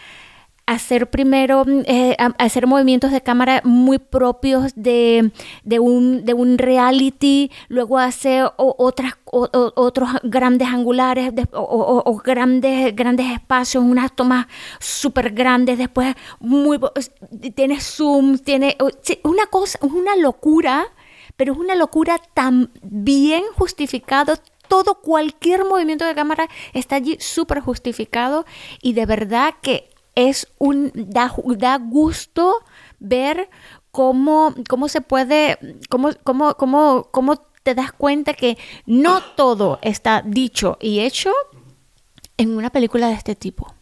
hacer 0.71 1.10
primero, 1.10 1.65
eh, 1.67 2.15
hacer 2.38 2.67
movimientos 2.67 3.12
de 3.12 3.21
cámara 3.21 3.62
muy 3.63 3.99
propios 3.99 4.71
de, 4.75 5.31
de, 5.63 5.79
un, 5.79 6.25
de 6.25 6.34
un 6.34 6.57
reality, 6.57 7.51
luego 7.67 7.97
hace 7.97 8.43
otras, 8.55 9.13
otros 9.25 10.10
grandes 10.23 10.67
angulares 10.69 11.34
o, 11.51 12.21
grandes, 12.23 12.95
grandes 12.95 13.31
espacios, 13.31 13.84
unas 13.84 14.15
tomas 14.15 14.47
súper 14.79 15.31
grandes, 15.31 15.77
después 15.77 16.15
muy, 16.39 16.79
tiene 17.55 17.79
zoom, 17.79 18.38
tiene 18.38 18.77
una 19.23 19.45
cosa, 19.47 19.79
es 19.81 19.91
una 19.91 20.15
locura, 20.15 20.86
pero 21.36 21.53
es 21.53 21.60
una 21.60 21.75
locura 21.75 22.17
tan 22.34 22.71
bien 22.81 23.43
justificado, 23.55 24.36
todo, 24.67 25.01
cualquier 25.01 25.65
movimiento 25.65 26.05
de 26.05 26.15
cámara 26.15 26.47
está 26.71 26.95
allí 26.95 27.17
súper 27.19 27.60
justificado 27.60 28.45
y 28.81 28.93
de 28.93 29.05
verdad 29.05 29.55
que 29.62 29.90
es 30.15 30.47
un, 30.58 30.91
da, 30.93 31.34
da 31.58 31.78
gusto 31.78 32.63
ver 33.00 33.50
cómo, 33.91 34.54
cómo 34.69 34.88
se 34.88 35.02
puede, 35.02 35.58
cómo, 35.89 36.10
cómo, 36.24 36.56
cómo, 36.56 37.08
cómo 37.12 37.36
te 37.63 37.76
das 37.76 37.91
cuenta 37.91 38.34
que 38.34 38.58
no 38.86 39.21
todo 39.36 39.80
está 39.82 40.24
dicho 40.26 40.78
y 40.82 41.00
hecho 41.00 41.32
en 42.38 42.58
una 42.58 42.71
película 42.71 43.08
de 43.08 43.13
este 43.13 43.36
tipo. 43.36 43.74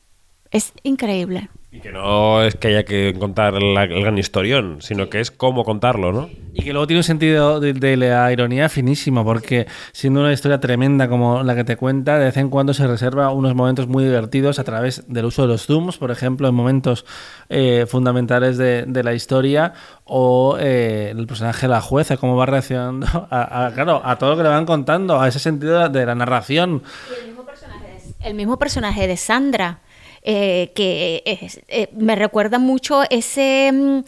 Es 0.51 0.73
increíble. 0.83 1.49
Y 1.71 1.81
que 1.81 1.91
no 1.91 2.41
es 2.41 2.55
que 2.55 2.69
haya 2.69 2.83
que 2.83 3.15
contar 3.19 3.61
la, 3.61 3.83
el 3.83 4.01
gran 4.01 4.17
historión, 4.17 4.81
sino 4.81 5.07
que 5.07 5.19
es 5.19 5.29
cómo 5.29 5.63
contarlo, 5.63 6.11
¿no? 6.11 6.27
Y 6.51 6.63
que 6.63 6.73
luego 6.73 6.87
tiene 6.87 7.01
un 7.01 7.03
sentido 7.03 7.59
de, 7.59 7.73
de, 7.73 7.95
la 7.95 8.31
ironía 8.31 8.69
finísimo, 8.69 9.23
porque 9.23 9.67
siendo 9.91 10.21
una 10.21 10.33
historia 10.33 10.59
tremenda 10.59 11.07
como 11.07 11.43
la 11.43 11.53
que 11.53 11.63
te 11.63 11.77
cuenta, 11.77 12.17
de 12.17 12.25
vez 12.25 12.37
en 12.37 12.49
cuando 12.49 12.73
se 12.73 12.87
reserva 12.87 13.31
unos 13.31 13.53
momentos 13.53 13.87
muy 13.87 14.03
divertidos 14.03 14.57
a 14.57 14.63
través 14.63 15.03
del 15.07 15.25
uso 15.25 15.43
de 15.43 15.49
los 15.49 15.67
zooms, 15.67 15.97
por 15.97 16.09
ejemplo, 16.09 16.47
en 16.47 16.55
momentos 16.55 17.05
eh, 17.49 17.85
fundamentales 17.87 18.57
de, 18.57 18.85
de, 18.87 19.03
la 19.03 19.13
historia, 19.13 19.73
o 20.05 20.57
eh, 20.59 21.13
el 21.15 21.27
personaje 21.27 21.67
de 21.67 21.73
la 21.73 21.81
jueza, 21.81 22.17
cómo 22.17 22.35
va 22.35 22.47
reaccionando 22.47 23.05
a, 23.29 23.67
a, 23.67 23.73
claro, 23.73 24.01
a 24.03 24.17
todo 24.17 24.31
lo 24.31 24.37
que 24.37 24.43
le 24.43 24.49
van 24.49 24.65
contando, 24.65 25.21
a 25.21 25.27
ese 25.27 25.37
sentido 25.37 25.87
de 25.87 26.05
la 26.07 26.15
narración. 26.15 26.81
Y 27.11 27.21
el 27.21 27.27
mismo 27.27 27.45
personaje 27.45 27.85
de, 27.85 28.27
el 28.27 28.33
mismo 28.33 28.57
personaje 28.57 29.05
de 29.05 29.17
Sandra 29.17 29.81
eh, 30.23 30.71
que 30.75 31.23
es, 31.25 31.61
eh, 31.67 31.89
me 31.95 32.15
recuerda 32.15 32.59
mucho 32.59 33.03
ese, 33.09 34.03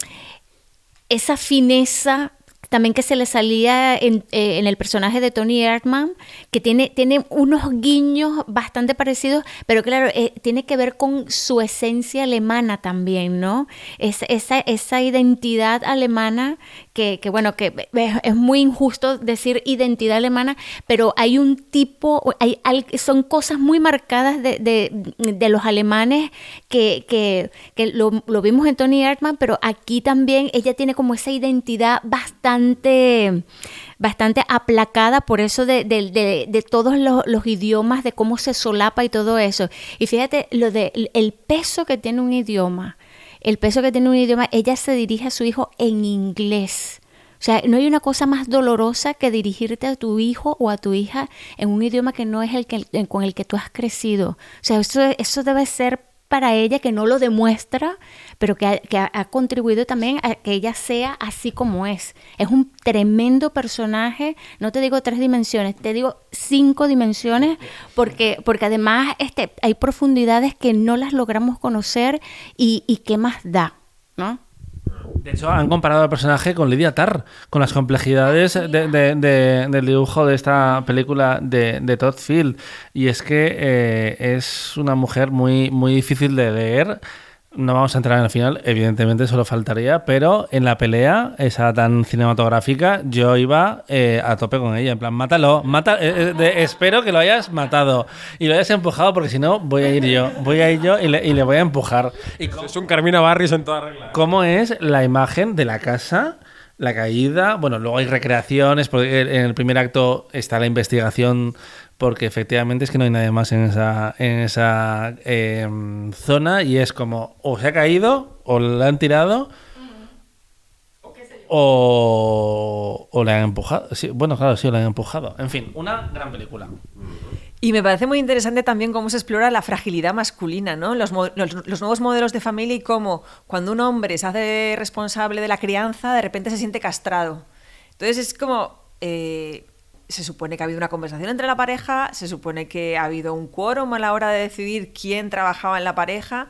esa 1.08 1.36
fineza 1.36 2.32
también 2.72 2.94
que 2.94 3.02
se 3.02 3.16
le 3.16 3.26
salía 3.26 3.96
en, 3.98 4.24
eh, 4.32 4.58
el 4.58 4.76
personaje 4.78 5.20
de 5.20 5.30
Tony 5.30 5.62
Erdman, 5.62 6.12
que 6.50 6.58
tiene, 6.58 6.88
tiene 6.88 7.24
unos 7.28 7.68
guiños 7.70 8.44
bastante 8.46 8.94
parecidos, 8.94 9.44
pero 9.66 9.82
claro, 9.82 10.08
eh, 10.14 10.32
tiene 10.40 10.64
que 10.64 10.78
ver 10.78 10.96
con 10.96 11.30
su 11.30 11.60
esencia 11.60 12.24
alemana 12.24 12.78
también, 12.78 13.40
¿no? 13.40 13.68
Es, 13.98 14.24
esa, 14.28 14.60
esa 14.60 15.02
identidad 15.02 15.84
alemana 15.84 16.56
que, 16.92 17.18
bueno, 17.30 17.56
que 17.56 17.88
es, 18.22 18.34
muy 18.36 18.60
injusto 18.60 19.16
decir 19.16 19.62
identidad 19.64 20.18
alemana, 20.18 20.56
pero 20.86 21.14
hay 21.16 21.38
un 21.38 21.56
tipo, 21.56 22.34
hay, 22.38 22.58
son 22.98 23.22
cosas 23.22 23.58
muy 23.58 23.80
marcadas 23.80 24.42
de, 24.42 24.58
de- 24.58 24.90
de 25.16 25.48
los 25.48 25.64
alemanes 25.64 26.30
que, 26.68 27.06
que- 27.08 27.50
que 27.74 27.86
lo, 27.86 28.10
vimos 28.42 28.66
en 28.66 28.76
Tony 28.76 29.04
Erdmann, 29.04 29.38
pero 29.38 29.58
aquí 29.62 30.02
también 30.02 30.50
ella 30.52 30.74
tiene 30.74 30.94
como 30.94 31.14
esa 31.14 31.30
identidad 31.30 32.00
bastante 32.04 33.42
bastante 33.98 34.42
aplacada 34.48 35.20
por 35.20 35.40
eso 35.40 35.64
de- 35.64 35.84
de 35.84 36.62
todos 36.62 36.98
los, 36.98 37.22
los 37.26 37.46
idiomas, 37.46 38.02
de 38.04 38.12
cómo 38.12 38.36
se 38.36 38.52
solapa 38.52 39.04
y 39.04 39.08
todo 39.08 39.38
eso. 39.38 39.68
Y 39.98 40.08
fíjate 40.08 40.48
lo 40.50 40.70
de 40.70 40.92
el 41.14 41.32
peso 41.32 41.84
que 41.86 41.96
tiene 41.98 42.20
un 42.20 42.32
idioma, 42.32 42.96
el 43.42 43.58
peso 43.58 43.82
que 43.82 43.92
tiene 43.92 44.08
un 44.08 44.16
idioma, 44.16 44.48
ella 44.52 44.76
se 44.76 44.92
dirige 44.92 45.26
a 45.26 45.30
su 45.30 45.44
hijo 45.44 45.70
en 45.78 46.04
inglés. 46.04 47.00
O 47.42 47.44
sea, 47.44 47.60
no 47.66 47.76
hay 47.76 47.88
una 47.88 47.98
cosa 47.98 48.24
más 48.26 48.48
dolorosa 48.48 49.14
que 49.14 49.32
dirigirte 49.32 49.88
a 49.88 49.96
tu 49.96 50.20
hijo 50.20 50.56
o 50.60 50.70
a 50.70 50.76
tu 50.76 50.94
hija 50.94 51.28
en 51.56 51.70
un 51.70 51.82
idioma 51.82 52.12
que 52.12 52.24
no 52.24 52.40
es 52.40 52.54
el 52.54 52.66
que, 52.66 52.86
con 53.08 53.24
el 53.24 53.34
que 53.34 53.44
tú 53.44 53.56
has 53.56 53.68
crecido. 53.68 54.30
O 54.30 54.36
sea, 54.60 54.78
eso, 54.78 55.02
eso 55.18 55.42
debe 55.42 55.66
ser 55.66 56.04
para 56.28 56.54
ella 56.54 56.78
que 56.78 56.92
no 56.92 57.04
lo 57.04 57.18
demuestra, 57.18 57.98
pero 58.42 58.56
que 58.56 58.66
ha, 58.66 58.78
que 58.78 58.98
ha- 58.98 59.24
contribuido 59.30 59.86
también 59.86 60.18
a 60.24 60.34
que 60.34 60.50
ella 60.50 60.74
sea 60.74 61.12
así 61.20 61.52
como 61.52 61.86
es. 61.86 62.16
Es 62.38 62.48
un 62.48 62.72
tremendo 62.82 63.52
personaje, 63.52 64.36
no 64.58 64.72
te 64.72 64.80
digo 64.80 65.00
tres 65.00 65.20
dimensiones, 65.20 65.76
te 65.76 65.92
digo 65.92 66.16
cinco 66.32 66.88
dimensiones, 66.88 67.56
porque, 67.94 68.38
porque 68.44 68.64
además 68.66 69.14
este, 69.20 69.52
hay 69.62 69.74
profundidades 69.74 70.56
que 70.56 70.72
no 70.72 70.96
las 70.96 71.12
logramos 71.12 71.60
conocer 71.60 72.20
y, 72.56 72.82
y 72.88 72.96
qué 72.96 73.16
más 73.16 73.36
da, 73.44 73.74
¿no? 74.16 74.40
De 75.14 75.30
hecho, 75.30 75.48
han 75.48 75.68
comparado 75.68 76.02
al 76.02 76.08
personaje 76.08 76.52
con 76.52 76.68
Lydia 76.68 76.96
Tarr, 76.96 77.24
con 77.48 77.60
las 77.60 77.72
complejidades 77.72 78.54
de- 78.54 78.88
de- 78.88 79.14
de- 79.14 79.68
del 79.70 79.86
dibujo 79.86 80.26
de 80.26 80.34
esta 80.34 80.82
película 80.84 81.38
de 81.40 81.96
Todd 81.96 82.16
Field. 82.16 82.58
Y 82.92 83.06
es 83.06 83.22
que 83.22 83.54
eh, 83.56 84.34
es 84.36 84.76
una 84.76 84.96
mujer 84.96 85.30
muy, 85.30 85.70
muy 85.70 85.94
difícil 85.94 86.34
de 86.34 86.50
leer. 86.50 87.00
No 87.54 87.74
vamos 87.74 87.94
a 87.94 87.98
entrar 87.98 88.16
en 88.18 88.24
el 88.24 88.30
final, 88.30 88.62
evidentemente 88.64 89.26
solo 89.26 89.44
faltaría, 89.44 90.06
pero 90.06 90.48
en 90.52 90.64
la 90.64 90.78
pelea, 90.78 91.34
esa 91.36 91.72
tan 91.74 92.04
cinematográfica, 92.06 93.02
yo 93.04 93.36
iba 93.36 93.84
eh, 93.88 94.22
a 94.24 94.36
tope 94.36 94.58
con 94.58 94.74
ella, 94.74 94.92
en 94.92 94.98
plan, 94.98 95.12
mátalo, 95.12 95.62
mata, 95.62 95.96
eh, 96.00 96.30
eh, 96.30 96.34
de- 96.34 96.62
espero 96.62 97.02
que 97.02 97.12
lo 97.12 97.18
hayas 97.18 97.52
matado 97.52 98.06
y 98.38 98.46
lo 98.48 98.54
hayas 98.54 98.70
empujado, 98.70 99.12
porque 99.12 99.28
si 99.28 99.38
no, 99.38 99.60
voy 99.60 99.82
a 99.82 99.94
ir 99.94 100.04
yo, 100.06 100.30
voy 100.40 100.60
a 100.62 100.70
ir 100.70 100.80
yo 100.80 100.98
y 100.98 101.08
le, 101.08 101.26
y 101.26 101.34
le 101.34 101.42
voy 101.42 101.56
a 101.56 101.60
empujar. 101.60 102.12
Y 102.38 102.46
Es 102.46 102.74
un 102.76 102.86
Carmina 102.86 103.20
Barris 103.20 103.52
en 103.52 103.64
toda 103.64 103.82
regla. 103.82 104.12
cómo 104.12 104.44
es 104.44 104.74
la 104.80 105.04
imagen 105.04 105.54
de 105.54 105.66
la 105.66 105.78
casa, 105.78 106.38
la 106.78 106.94
caída. 106.94 107.56
Bueno, 107.56 107.78
luego 107.78 107.98
hay 107.98 108.06
recreaciones, 108.06 108.88
porque 108.88 109.20
en 109.20 109.44
el 109.44 109.54
primer 109.54 109.76
acto 109.76 110.26
está 110.32 110.58
la 110.58 110.66
investigación, 110.66 111.54
porque 112.02 112.26
efectivamente 112.26 112.84
es 112.84 112.90
que 112.90 112.98
no 112.98 113.04
hay 113.04 113.10
nadie 113.10 113.30
más 113.30 113.52
en 113.52 113.62
esa, 113.62 114.12
en 114.18 114.40
esa 114.40 115.14
eh, 115.24 115.68
zona 116.14 116.64
y 116.64 116.76
es 116.76 116.92
como 116.92 117.36
o 117.42 117.56
se 117.60 117.68
ha 117.68 117.72
caído 117.72 118.40
o 118.42 118.58
la 118.58 118.88
han 118.88 118.98
tirado. 118.98 119.50
O, 121.54 123.08
o 123.12 123.24
le 123.24 123.32
han 123.32 123.44
empujado. 123.44 123.94
Sí, 123.94 124.08
bueno, 124.08 124.36
claro, 124.36 124.56
sí, 124.56 124.68
le 124.70 124.78
han 124.78 124.84
empujado. 124.86 125.36
En 125.38 125.48
fin, 125.48 125.70
una 125.74 126.10
gran 126.12 126.32
película. 126.32 126.66
Y 127.60 127.72
me 127.72 127.82
parece 127.84 128.08
muy 128.08 128.18
interesante 128.18 128.64
también 128.64 128.92
cómo 128.92 129.08
se 129.08 129.18
explora 129.18 129.48
la 129.52 129.62
fragilidad 129.62 130.12
masculina, 130.12 130.74
¿no? 130.74 130.96
Los- 130.96 131.12
los 131.36 131.80
nuevos 131.80 132.00
modelos 132.00 132.32
de 132.32 132.40
familia 132.40 132.74
y 132.74 132.80
cómo 132.80 133.22
cuando 133.46 133.70
un 133.70 133.78
hombre 133.80 134.18
se 134.18 134.26
hace 134.26 134.74
responsable 134.76 135.40
de 135.40 135.46
la 135.48 135.58
crianza, 135.58 136.14
de 136.14 136.22
repente 136.22 136.50
se 136.50 136.56
siente 136.56 136.80
castrado. 136.80 137.44
Entonces 137.92 138.18
es 138.18 138.34
como... 138.34 138.80
eh, 139.00 139.66
se 140.12 140.22
supone 140.24 140.56
que 140.56 140.62
ha 140.62 140.66
habido 140.66 140.78
una 140.78 140.88
conversación 140.88 141.28
entre 141.28 141.46
la 141.46 141.56
pareja, 141.56 142.10
se 142.12 142.28
supone 142.28 142.68
que 142.68 142.96
ha 142.96 143.04
habido 143.04 143.34
un 143.34 143.48
quórum 143.48 143.94
a 143.94 143.98
la 143.98 144.12
hora 144.12 144.30
de 144.30 144.40
decidir 144.40 144.92
quién 144.92 145.30
trabajaba 145.30 145.78
en 145.78 145.84
la 145.84 145.94
pareja, 145.94 146.48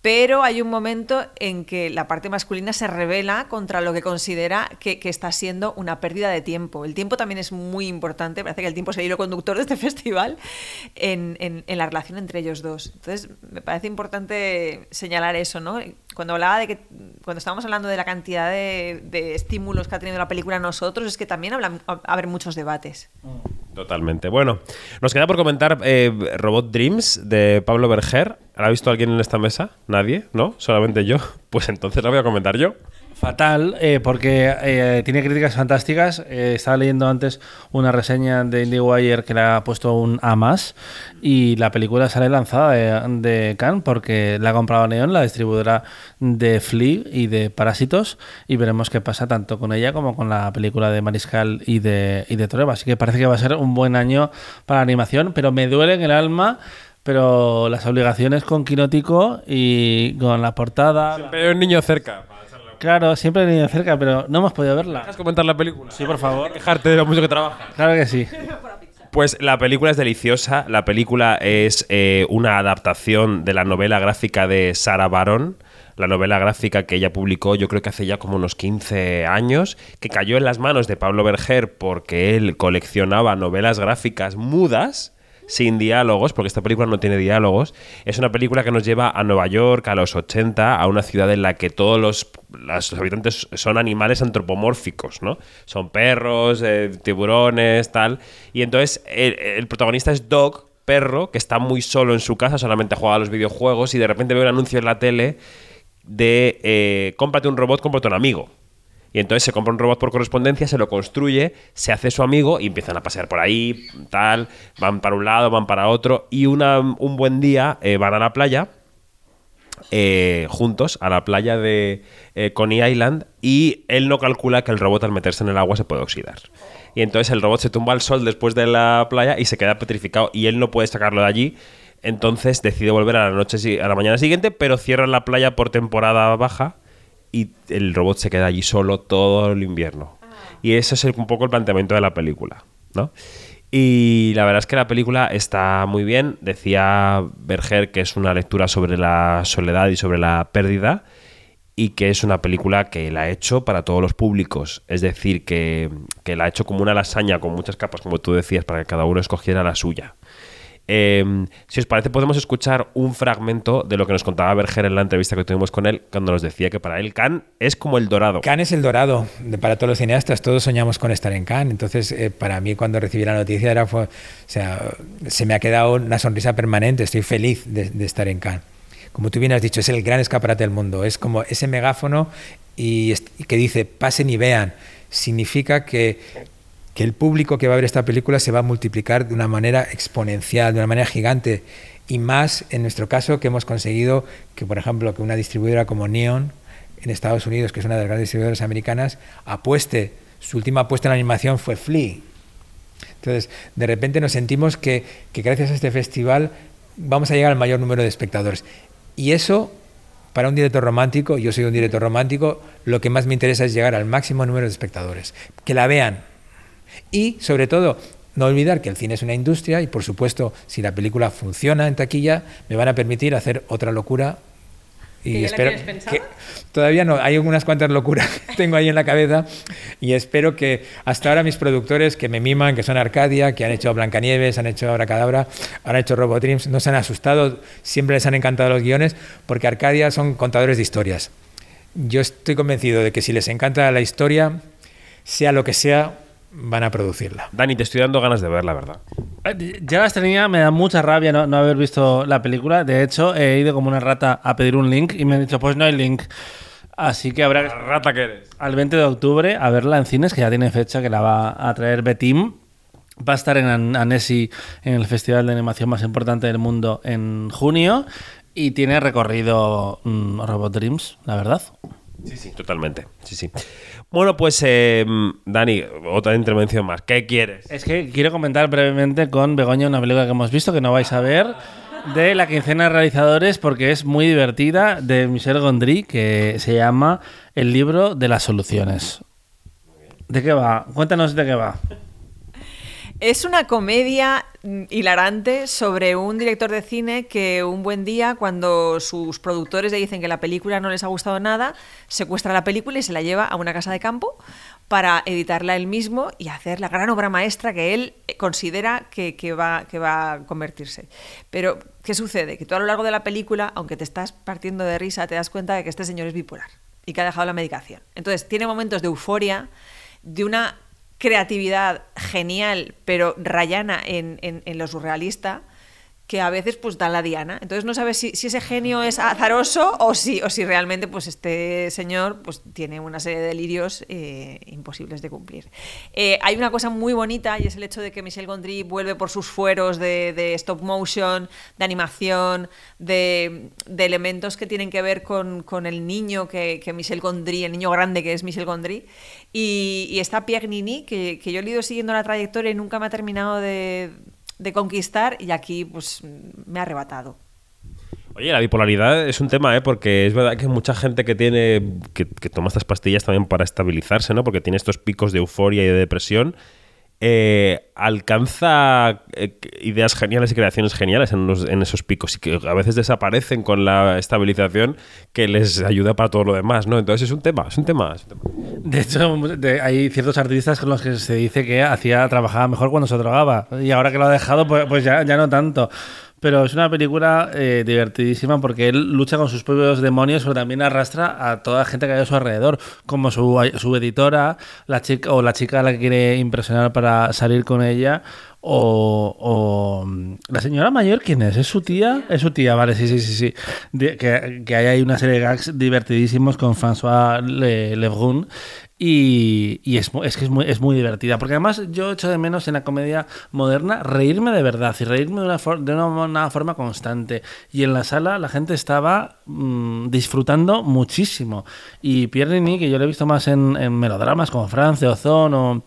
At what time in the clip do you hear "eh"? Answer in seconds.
25.84-26.10, 33.80-33.98, 34.62-35.02, 36.28-36.52, 71.88-72.26, 96.64-96.90, 106.62-107.14, 117.80-117.96, 119.90-120.46, 122.34-122.52, 160.90-161.22, 172.12-172.30, 249.44-249.80, 274.66-275.06, 308.28-308.36, 334.10-334.60, 336.12-336.38, 359.76-359.80, 367.20-367.90, 369.32-369.58, 387.54-387.84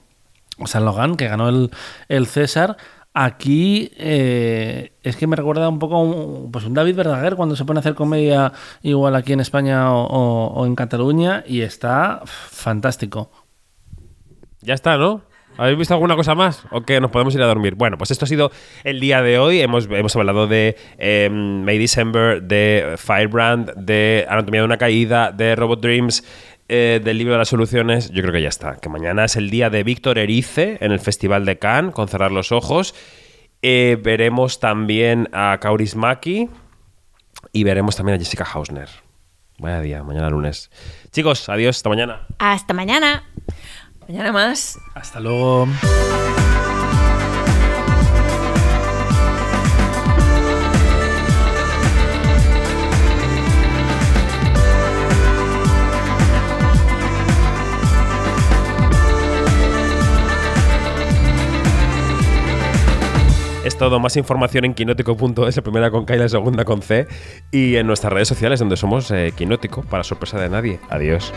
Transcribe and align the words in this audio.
o 0.61 0.67
San 0.67 0.85
Logan, 0.85 1.15
que 1.17 1.27
ganó 1.27 1.49
el, 1.49 1.71
el 2.07 2.27
César. 2.27 2.77
Aquí 3.13 3.91
eh, 3.97 4.93
es 5.03 5.17
que 5.17 5.27
me 5.27 5.35
recuerda 5.35 5.67
un 5.67 5.79
poco 5.79 5.95
a 5.95 6.01
un, 6.01 6.49
pues 6.51 6.63
un 6.63 6.73
David 6.73 6.95
Verdaguer 6.95 7.35
cuando 7.35 7.57
se 7.57 7.65
pone 7.65 7.79
a 7.79 7.81
hacer 7.81 7.93
comedia 7.93 8.53
igual 8.83 9.15
aquí 9.15 9.33
en 9.33 9.41
España 9.41 9.93
o, 9.93 10.65
en 10.65 10.75
Cataluña 10.75 11.43
y 11.45 11.61
está 11.61 12.21
fantástico. 12.25 13.29
Ya 14.61 14.75
está, 14.75 14.95
¿no? 14.95 15.23
¿Habéis 15.57 15.77
visto 15.77 15.93
alguna 15.93 16.15
cosa 16.15 16.35
más? 16.35 16.63
¿O 16.71 16.81
que 16.81 17.01
nos 17.01 17.11
podemos 17.11 17.35
ir 17.35 17.41
a 17.41 17.47
dormir? 17.47 17.75
Bueno, 17.75 17.97
pues 17.97 18.11
esto 18.11 18.23
ha 18.23 18.27
sido 18.27 18.51
el 18.85 19.01
día 19.01 19.21
de 19.21 19.37
hoy. 19.37 19.59
Hemos, 19.59 19.89
hemos 19.91 20.15
hablado 20.15 20.47
de 20.47 20.77
eh, 20.97 21.29
May 21.29 21.77
December, 21.77 22.41
de 22.41 22.95
Firebrand, 22.97 23.73
de 23.75 24.25
Anatomía 24.29 24.61
de 24.61 24.65
una 24.65 24.77
Caída, 24.77 25.33
de 25.33 25.57
Robot 25.57 25.81
Dreams. 25.81 26.23
Eh, 26.73 27.01
del 27.03 27.17
libro 27.17 27.33
de 27.33 27.39
las 27.39 27.49
soluciones, 27.49 28.11
yo 28.11 28.21
creo 28.21 28.31
que 28.31 28.41
ya 28.41 28.47
está. 28.47 28.77
Que 28.77 28.87
mañana 28.87 29.25
es 29.25 29.35
el 29.35 29.49
día 29.49 29.69
de 29.69 29.83
Víctor 29.83 30.17
Erice 30.17 30.77
en 30.79 30.93
el 30.93 31.01
Festival 31.01 31.43
de 31.43 31.59
Cannes, 31.59 31.93
con 31.93 32.07
cerrar 32.07 32.31
los 32.31 32.53
ojos. 32.53 32.95
Eh, 33.61 33.99
veremos 34.01 34.61
también 34.61 35.27
a 35.33 35.57
Kauris 35.61 35.97
Maki 35.97 36.47
y 37.51 37.63
veremos 37.65 37.97
también 37.97 38.15
a 38.15 38.19
Jessica 38.19 38.45
Hausner. 38.45 38.87
Vaya 39.59 39.81
día, 39.81 40.03
mañana 40.03 40.29
lunes. 40.29 40.71
Chicos, 41.11 41.49
adiós, 41.49 41.75
hasta 41.75 41.89
mañana. 41.89 42.21
Hasta 42.39 42.73
mañana. 42.73 43.25
Mañana 44.07 44.31
más. 44.31 44.79
Hasta 44.95 45.19
luego. 45.19 45.67
Todo, 63.81 63.99
más 63.99 64.15
información 64.15 64.65
en 64.65 64.75
quinótico.es, 64.75 65.55
la 65.55 65.63
primera 65.63 65.89
con 65.89 66.05
K 66.05 66.15
y 66.15 66.19
la 66.19 66.29
segunda 66.29 66.65
con 66.65 66.83
C, 66.83 67.07
y 67.49 67.77
en 67.77 67.87
nuestras 67.87 68.13
redes 68.13 68.27
sociales 68.27 68.59
donde 68.59 68.77
somos 68.77 69.09
eh, 69.09 69.33
Quinótico, 69.35 69.81
para 69.81 70.03
sorpresa 70.03 70.39
de 70.39 70.49
nadie. 70.49 70.79
Adiós. 70.91 71.33